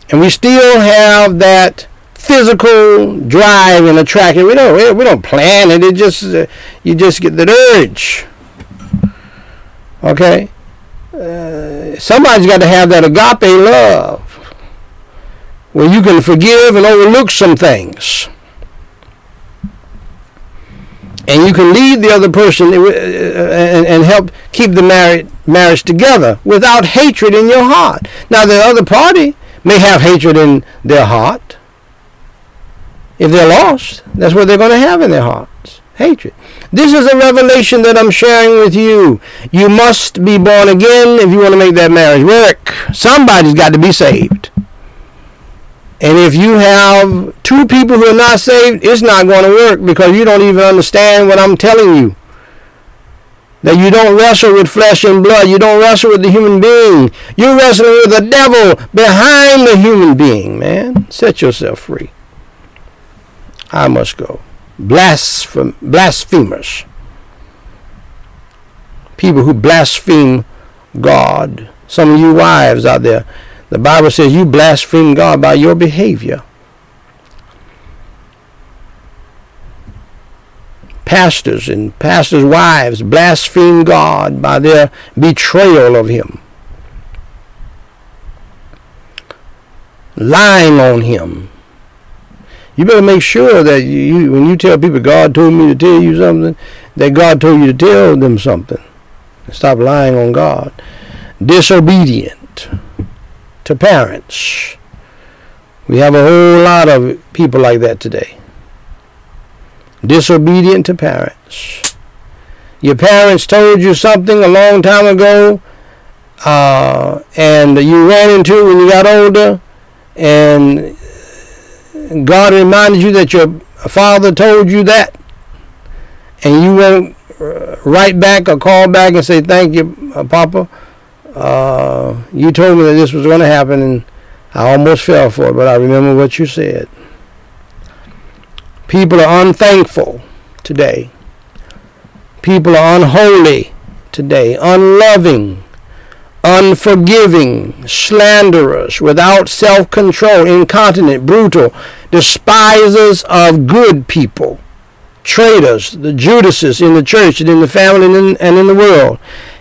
And 0.09 0.19
we 0.19 0.29
still 0.29 0.81
have 0.81 1.39
that 1.39 1.87
physical 2.15 3.19
drive 3.21 3.85
and 3.85 3.97
attraction. 3.97 4.45
We 4.47 4.55
don't 4.55 4.97
we 4.97 5.03
don't 5.03 5.23
plan 5.23 5.71
it. 5.71 5.83
It 5.83 5.95
just 5.95 6.23
uh, 6.23 6.47
you 6.83 6.95
just 6.95 7.21
get 7.21 7.37
the 7.37 7.49
urge. 7.75 8.25
Okay, 10.03 10.49
uh, 11.13 11.99
somebody's 11.99 12.47
got 12.47 12.61
to 12.61 12.67
have 12.67 12.89
that 12.89 13.03
agape 13.03 13.49
love 13.49 14.28
where 15.73 15.91
you 15.91 16.01
can 16.01 16.21
forgive 16.21 16.75
and 16.75 16.85
overlook 16.85 17.31
some 17.31 17.55
things. 17.55 18.27
And 21.27 21.47
you 21.47 21.53
can 21.53 21.73
lead 21.73 22.01
the 22.01 22.09
other 22.09 22.29
person 22.29 22.73
uh, 22.73 22.87
and, 22.87 23.85
and 23.85 24.03
help 24.03 24.31
keep 24.51 24.71
the 24.71 25.27
marriage 25.45 25.83
together 25.83 26.39
without 26.43 26.85
hatred 26.85 27.35
in 27.35 27.47
your 27.47 27.63
heart. 27.63 28.07
Now, 28.31 28.45
the 28.45 28.59
other 28.59 28.83
party 28.83 29.35
may 29.63 29.77
have 29.77 30.01
hatred 30.01 30.37
in 30.37 30.65
their 30.83 31.05
heart. 31.05 31.57
If 33.19 33.31
they're 33.31 33.49
lost, 33.49 34.01
that's 34.15 34.33
what 34.33 34.47
they're 34.47 34.57
going 34.57 34.71
to 34.71 34.79
have 34.79 35.01
in 35.01 35.11
their 35.11 35.21
hearts 35.21 35.81
hatred. 35.99 36.33
This 36.71 36.93
is 36.93 37.05
a 37.05 37.17
revelation 37.17 37.83
that 37.83 37.97
I'm 37.97 38.09
sharing 38.09 38.57
with 38.57 38.73
you. 38.73 39.21
You 39.51 39.69
must 39.69 40.23
be 40.25 40.37
born 40.37 40.69
again 40.69 41.19
if 41.19 41.29
you 41.29 41.39
want 41.39 41.51
to 41.51 41.59
make 41.59 41.75
that 41.75 41.91
marriage 41.91 42.23
work. 42.23 42.73
Somebody's 42.93 43.53
got 43.53 43.73
to 43.73 43.79
be 43.79 43.91
saved. 43.91 44.49
And 46.01 46.17
if 46.17 46.33
you 46.33 46.53
have 46.53 47.41
two 47.43 47.65
people 47.65 47.97
who 47.97 48.05
are 48.05 48.15
not 48.15 48.39
saved, 48.39 48.85
it's 48.85 49.01
not 49.01 49.27
going 49.27 49.43
to 49.43 49.49
work 49.49 49.85
because 49.85 50.15
you 50.15 50.23
don't 50.23 50.41
even 50.41 50.63
understand 50.63 51.27
what 51.27 51.39
I'm 51.39 51.57
telling 51.57 51.95
you. 51.95 52.15
That 53.63 53.77
you 53.77 53.89
don't 53.91 54.17
wrestle 54.17 54.53
with 54.53 54.69
flesh 54.69 55.03
and 55.03 55.21
blood. 55.21 55.49
You 55.49 55.59
don't 55.59 55.81
wrestle 55.81 56.11
with 56.11 56.21
the 56.21 56.31
human 56.31 56.61
being. 56.61 57.11
You're 57.35 57.57
wrestling 57.57 57.91
with 58.05 58.15
the 58.15 58.29
devil 58.29 58.75
behind 58.93 59.67
the 59.67 59.77
human 59.77 60.15
being, 60.15 60.57
man. 60.57 61.11
Set 61.11 61.41
yourself 61.41 61.79
free. 61.79 62.11
I 63.71 63.89
must 63.89 64.15
go. 64.15 64.39
Blasphem- 64.81 65.75
blasphemers. 65.81 66.85
People 69.17 69.43
who 69.43 69.53
blaspheme 69.53 70.45
God. 71.01 71.69
Some 71.89 72.13
of 72.13 72.19
you 72.21 72.33
wives 72.33 72.85
out 72.85 73.03
there 73.03 73.25
the 73.69 73.77
Bible 73.77 74.09
says 74.09 74.33
you 74.33 74.45
blaspheme 74.45 75.13
God 75.13 75.41
by 75.41 75.53
your 75.53 75.75
behavior. 75.75 76.43
Pastors 81.05 81.69
and 81.69 81.97
pastors' 81.97 82.43
wives 82.43 83.01
blaspheme 83.01 83.83
God 83.83 84.41
by 84.41 84.59
their 84.59 84.91
betrayal 85.17 85.95
of 85.95 86.07
Him, 86.07 86.39
lying 90.15 90.79
on 90.79 91.01
Him. 91.01 91.49
You 92.75 92.85
better 92.85 93.01
make 93.01 93.21
sure 93.21 93.63
that 93.63 93.81
you, 93.81 94.31
when 94.31 94.45
you 94.45 94.55
tell 94.55 94.77
people 94.77 94.99
God 94.99 95.35
told 95.35 95.53
me 95.53 95.67
to 95.67 95.75
tell 95.75 96.01
you 96.01 96.17
something, 96.17 96.55
that 96.95 97.13
God 97.13 97.41
told 97.41 97.61
you 97.61 97.67
to 97.67 97.73
tell 97.73 98.15
them 98.15 98.37
something. 98.37 98.81
Stop 99.51 99.79
lying 99.79 100.15
on 100.15 100.31
God. 100.31 100.71
Disobedient 101.43 102.69
to 103.69 103.75
parents. 103.75 104.77
We 105.87 105.97
have 105.99 106.15
a 106.15 106.23
whole 106.23 106.63
lot 106.63 106.89
of 106.89 107.21
people 107.33 107.61
like 107.61 107.79
that 107.81 107.99
today. 107.99 108.39
Disobedient 110.03 110.87
to 110.87 110.95
parents. 110.95 111.95
Your 112.81 112.95
parents 112.95 113.45
told 113.45 113.81
you 113.81 113.93
something 113.93 114.43
a 114.43 114.47
long 114.47 114.81
time 114.81 115.05
ago, 115.05 115.61
uh, 116.45 117.21
and 117.37 117.77
you 117.77 118.09
ran 118.09 118.39
into 118.39 118.59
it 118.59 118.63
when 118.63 118.79
you 118.79 118.89
got 118.89 119.05
older, 119.05 119.61
and 120.15 120.97
God 122.25 122.53
reminded 122.53 123.03
you 123.03 123.11
that 123.11 123.33
your 123.33 123.59
father 123.87 124.31
told 124.31 124.71
you 124.71 124.83
that, 124.85 125.15
and 126.43 126.63
you 126.63 126.75
won't 126.75 127.15
write 127.85 128.19
back 128.19 128.49
or 128.49 128.57
call 128.57 128.87
back 128.87 129.13
and 129.13 129.23
say, 129.23 129.41
Thank 129.41 129.75
you, 129.75 130.11
uh, 130.15 130.23
Papa 130.23 130.67
Uh, 131.39 132.21
you 132.33 132.51
told 132.51 132.77
me 132.77 132.83
that 132.83 132.95
this 132.95 133.13
was 133.13 133.25
going 133.25 133.39
to 133.39 133.45
happen, 133.45 133.81
and 133.81 134.03
I 134.53 134.71
almost 134.71 135.05
fell 135.05 135.29
for 135.29 135.47
it, 135.47 135.53
but 135.53 135.69
I 135.69 135.75
remember 135.75 136.13
what 136.13 136.37
you 136.37 136.45
said. 136.45 136.89
People 138.89 139.21
are 139.21 139.47
unthankful 139.47 140.21
today. 140.63 141.11
People 142.41 142.75
are 142.75 142.97
unholy 142.97 143.71
today, 144.11 144.57
unloving, 144.59 145.63
unforgiving, 146.43 147.87
slanderous, 147.87 148.99
without 148.99 149.47
self 149.47 149.89
control, 149.89 150.45
incontinent, 150.45 151.25
brutal, 151.25 151.73
despisers 152.11 153.23
of 153.29 153.65
good 153.65 154.09
people, 154.09 154.59
traitors, 155.23 155.91
the 155.91 156.11
Judases 156.11 156.81
in 156.81 156.95
the 156.95 157.03
church 157.03 157.39
and 157.39 157.49
in 157.49 157.61
the 157.61 157.67
family 157.67 158.07
and 158.07 158.15
in, 158.15 158.37
and 158.37 158.57
in 158.57 158.67
the 158.67 158.75
world. 158.75 159.19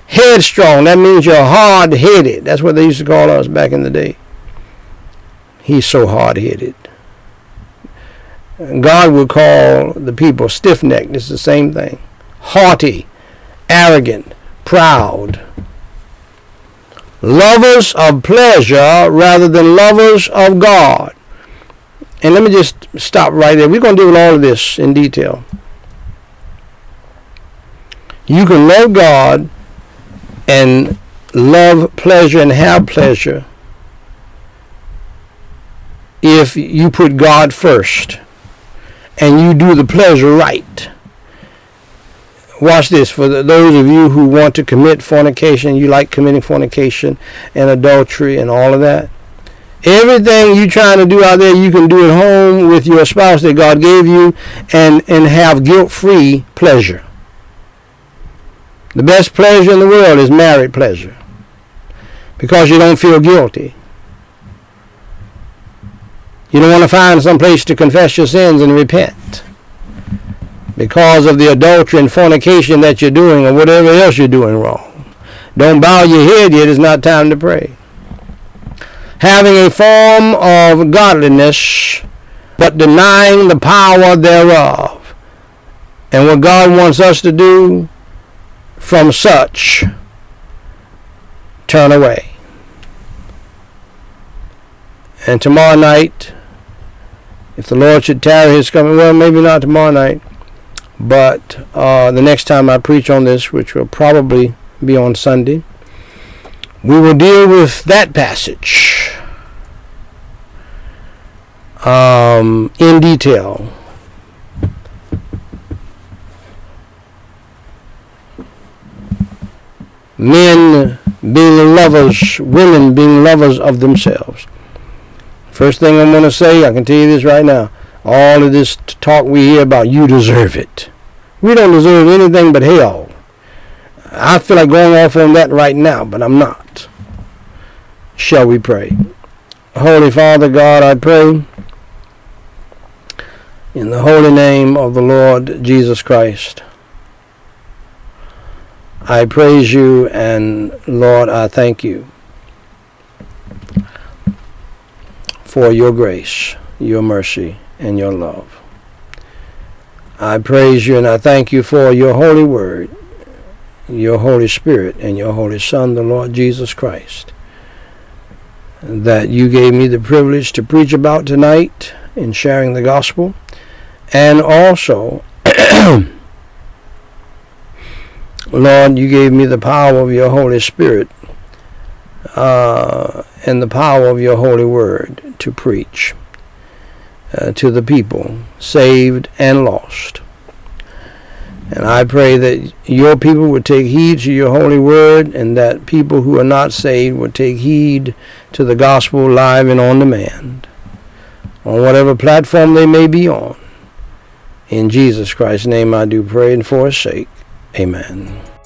Headstrong, 0.09 0.85
that 0.85 0.97
means 0.97 1.27
you're 1.27 1.37
hard 1.37 1.93
headed. 1.93 2.47
That's 2.47 2.63
what 2.63 2.75
they 2.75 2.85
used 2.85 2.99
to 2.99 3.05
call 3.05 3.29
us 3.29 3.47
back 3.47 3.73
in 3.73 3.83
the 3.83 3.91
day. 3.91 4.17
He's 5.63 5.85
so 5.85 6.07
hard 6.07 6.39
headed. 6.39 6.75
God 8.59 9.13
would 9.13 9.29
call 9.29 9.93
the 9.93 10.15
people 10.15 10.49
stiff 10.49 10.83
necked. 10.83 11.15
It's 11.15 11.29
the 11.29 11.37
same 11.37 11.75
thing. 11.75 11.99
Haughty, 12.41 13.07
arrogant, 13.69 14.35
proud. 14.65 15.41
Lovers 17.21 17.95
of 17.95 18.23
pleasure 18.23 19.11
rather 19.11 19.47
than 19.47 19.77
lovers 19.77 20.29
of 20.29 20.59
God. 20.59 21.15
And 22.23 22.33
let 22.33 22.43
me 22.43 22.51
just 22.51 22.89
stop 22.97 23.35
right 23.35 23.57
there. 23.57 23.69
We're 23.69 23.81
going 23.81 23.95
to 23.97 24.03
deal 24.03 24.11
with 24.11 24.21
all 24.21 24.37
of 24.37 24.41
this 24.41 24.79
in 24.79 24.95
detail. 24.95 25.45
You 28.27 28.47
can 28.47 28.67
love 28.67 28.95
God 28.95 29.51
and 30.49 30.99
love 31.35 31.95
pleasure 31.95 32.41
and 32.41 32.51
have 32.51 32.87
pleasure 32.87 33.45
if 36.23 36.57
you 36.57 36.91
put 36.91 37.17
God 37.17 37.55
first 37.55 38.19
and 39.19 39.41
you 39.41 39.55
do 39.55 39.75
the 39.75 39.85
pleasure 39.85 40.35
right. 40.35 40.91
Watch 42.61 42.89
this 42.89 43.11
for 43.11 43.29
the, 43.29 43.43
those 43.43 43.75
of 43.75 43.87
you 43.87 44.09
who 44.09 44.27
want 44.27 44.55
to 44.57 44.65
commit 44.65 45.03
fornication, 45.03 45.77
you 45.77 45.87
like 45.87 46.11
committing 46.11 46.41
fornication 46.41 47.17
and 47.55 47.71
adultery 47.71 48.39
and 48.39 48.51
all 48.51 48.75
of 48.75 48.81
that. 48.81 49.11
Everything 49.85 50.57
you're 50.57 50.67
trying 50.67 50.99
to 50.99 51.07
do 51.07 51.23
out 51.23 51.39
there, 51.39 51.55
you 51.55 51.71
can 51.71 51.87
do 51.87 52.11
at 52.11 52.21
home 52.21 52.69
with 52.69 52.85
your 52.85 53.05
spouse 53.05 53.43
that 53.43 53.55
God 53.55 53.81
gave 53.81 54.09
you 54.09 54.35
and, 54.73 55.09
and 55.09 55.27
have 55.27 55.63
guilt-free 55.63 56.45
pleasure. 56.57 57.05
The 58.99 59.05
best 59.05 59.33
pleasure 59.33 59.75
in 59.75 59.79
the 59.79 59.87
world 59.87 60.19
is 60.19 60.29
married 60.29 60.75
pleasure 60.75 61.17
because 62.37 62.69
you 62.69 62.81
don't 62.81 62.99
feel 62.99 63.21
guilty. 63.21 63.73
You 66.51 66.59
don't 66.59 66.73
want 66.73 66.83
to 66.83 66.89
find 66.89 67.23
some 67.23 67.39
place 67.39 67.65
to 67.67 67.77
confess 67.77 68.17
your 68.17 68.27
sins 68.27 68.61
and 68.61 68.73
repent 68.73 69.45
because 70.77 71.27
of 71.27 71.39
the 71.39 71.53
adultery 71.53 72.01
and 72.01 72.11
fornication 72.11 72.81
that 72.81 73.01
you're 73.01 73.13
doing 73.13 73.47
or 73.47 73.55
whatever 73.55 73.89
else 73.89 74.19
you're 74.19 74.27
doing 74.27 74.57
wrong. 74.57 75.15
Don't 75.57 75.81
bow 75.81 76.03
your 76.03 76.25
head 76.25 76.53
yet. 76.53 76.67
It's 76.67 76.77
not 76.77 77.01
time 77.01 77.31
to 77.31 77.37
pray. 77.37 77.77
Having 79.21 79.59
a 79.59 79.71
form 79.71 80.35
of 80.35 80.91
godliness, 80.91 82.03
but 82.57 82.77
denying 82.77 83.47
the 83.47 83.61
power 83.61 84.17
thereof. 84.17 85.15
And 86.11 86.27
what 86.27 86.41
God 86.41 86.77
wants 86.77 86.99
us 86.99 87.23
to 87.23 87.31
do 87.31 87.89
from 88.79 89.13
such, 89.13 89.85
turn 91.67 91.93
away. 91.93 92.31
And 95.27 95.43
tomorrow 95.43 95.77
night, 95.77 96.33
if 97.57 97.67
the 97.67 97.75
Lord 97.75 98.05
should 98.05 98.23
tarry 98.23 98.53
his 98.53 98.71
coming, 98.71 98.97
well, 98.97 99.13
maybe 99.13 99.41
not 99.41 99.63
tomorrow 99.63 99.91
night, 99.91 100.23
but 100.99 101.67
uh, 101.75 102.11
the 102.11 102.23
next 102.23 102.45
time 102.45 102.71
I 102.71 102.79
preach 102.79 103.11
on 103.11 103.25
this, 103.25 103.53
which 103.53 103.75
will 103.75 103.87
probably 103.87 104.55
be 104.85 104.97
on 104.97 105.15
Sunday, 105.15 105.63
we 106.83 107.01
will 107.01 107.15
deal 107.15 107.49
with 107.49 107.85
that 107.85 108.15
passage 108.15 109.13
um, 111.85 112.73
in 112.79 113.01
detail. 113.01 113.73
Men 120.19 120.99
being 121.21 121.75
lovers, 121.75 122.41
women 122.41 122.95
being 122.95 123.23
lovers 123.23 123.59
of 123.59 123.81
themselves. 123.81 124.47
First 125.53 125.81
thing 125.81 125.99
I'm 125.99 126.11
going 126.11 126.25
to 126.25 126.31
say, 126.31 126.67
I 126.67 126.73
can 126.73 126.85
tell 126.85 126.97
you 126.97 127.07
this 127.07 127.25
right 127.25 127.45
now. 127.45 127.71
All 128.05 128.43
of 128.43 128.53
this 128.53 128.77
talk 129.01 129.25
we 129.25 129.41
hear 129.41 129.63
about, 129.63 129.89
you 129.89 130.07
deserve 130.07 130.57
it. 130.57 130.91
We 131.41 131.55
don't 131.55 131.73
deserve 131.73 132.09
anything 132.09 132.53
but 132.53 132.63
hell. 132.63 133.09
I 134.11 134.39
feel 134.39 134.57
like 134.57 134.71
going 134.71 134.95
off 134.95 135.17
on 135.17 135.35
that 135.35 135.51
right 135.51 135.77
now, 135.77 136.05
but 136.05 136.23
I'm 136.23 136.39
not. 136.39 136.89
Shall 138.17 138.47
we 138.47 138.59
pray? 138.59 138.97
Holy 139.77 140.11
Father 140.11 140.49
God, 140.49 140.83
I 140.83 140.95
pray 140.97 141.45
in 143.75 143.91
the 143.91 144.03
holy 144.03 144.33
name 144.33 144.77
of 144.77 144.95
the 144.95 145.03
Lord 145.03 145.63
Jesus 145.63 146.03
Christ. 146.03 146.63
I 149.03 149.25
praise 149.25 149.73
you 149.73 150.09
and 150.09 150.73
Lord, 150.87 151.29
I 151.29 151.49
thank 151.49 151.83
you 151.83 152.07
for 155.45 155.73
your 155.73 155.93
grace, 155.93 156.57
your 156.79 157.03
mercy, 157.03 157.57
and 157.79 157.99
your 157.99 158.13
love. 158.13 158.61
I 160.21 160.39
praise 160.39 160.87
you 160.87 160.99
and 160.99 161.07
I 161.07 161.17
thank 161.17 161.53
you 161.53 161.63
for 161.63 161.93
your 161.93 162.15
holy 162.15 162.45
word, 162.45 162.91
your 163.89 164.19
Holy 164.19 164.49
Spirit, 164.49 164.97
and 164.99 165.17
your 165.17 165.33
Holy 165.33 165.59
Son, 165.59 165.95
the 165.95 166.03
Lord 166.03 166.33
Jesus 166.33 166.75
Christ, 166.75 167.33
that 168.83 169.29
you 169.29 169.49
gave 169.49 169.73
me 169.75 169.87
the 169.87 170.01
privilege 170.01 170.53
to 170.53 170.63
preach 170.63 170.93
about 170.93 171.25
tonight 171.25 171.95
in 172.17 172.33
sharing 172.33 172.75
the 172.75 172.83
gospel, 172.83 173.35
and 174.13 174.43
also, 174.43 175.25
Lord, 178.51 178.99
you 178.99 179.09
gave 179.09 179.33
me 179.33 179.47
the 179.47 179.59
power 179.59 179.99
of 179.99 180.13
your 180.13 180.31
Holy 180.31 180.61
Spirit 180.61 181.09
uh, 182.35 183.23
and 183.47 183.63
the 183.63 183.69
power 183.69 184.09
of 184.09 184.21
your 184.21 184.37
holy 184.37 184.65
word 184.65 185.35
to 185.39 185.53
preach 185.53 186.15
uh, 187.35 187.53
to 187.53 187.71
the 187.71 187.83
people, 187.83 188.39
saved 188.59 189.29
and 189.39 189.65
lost. 189.65 190.21
And 191.71 191.85
I 191.85 192.05
pray 192.05 192.39
that 192.39 192.73
your 192.87 193.17
people 193.17 193.49
would 193.51 193.67
take 193.67 193.87
heed 193.87 194.21
to 194.21 194.33
your 194.33 194.51
holy 194.59 194.79
word 194.79 195.35
and 195.35 195.55
that 195.59 195.85
people 195.85 196.23
who 196.23 196.39
are 196.39 196.45
not 196.45 196.73
saved 196.73 197.19
would 197.19 197.35
take 197.35 197.59
heed 197.59 198.15
to 198.53 198.65
the 198.65 198.75
gospel 198.75 199.31
live 199.31 199.69
and 199.69 199.79
on 199.79 199.99
demand 199.99 200.67
on 201.65 201.83
whatever 201.83 202.17
platform 202.17 202.73
they 202.73 202.87
may 202.87 203.07
be 203.07 203.29
on. 203.29 203.55
In 204.71 204.89
Jesus 204.89 205.35
Christ's 205.35 205.67
name 205.67 205.93
I 205.93 206.07
do 206.07 206.23
pray 206.23 206.55
and 206.55 206.67
for 206.67 206.87
his 206.87 206.97
sake. 206.97 207.29
Amen. 207.79 208.58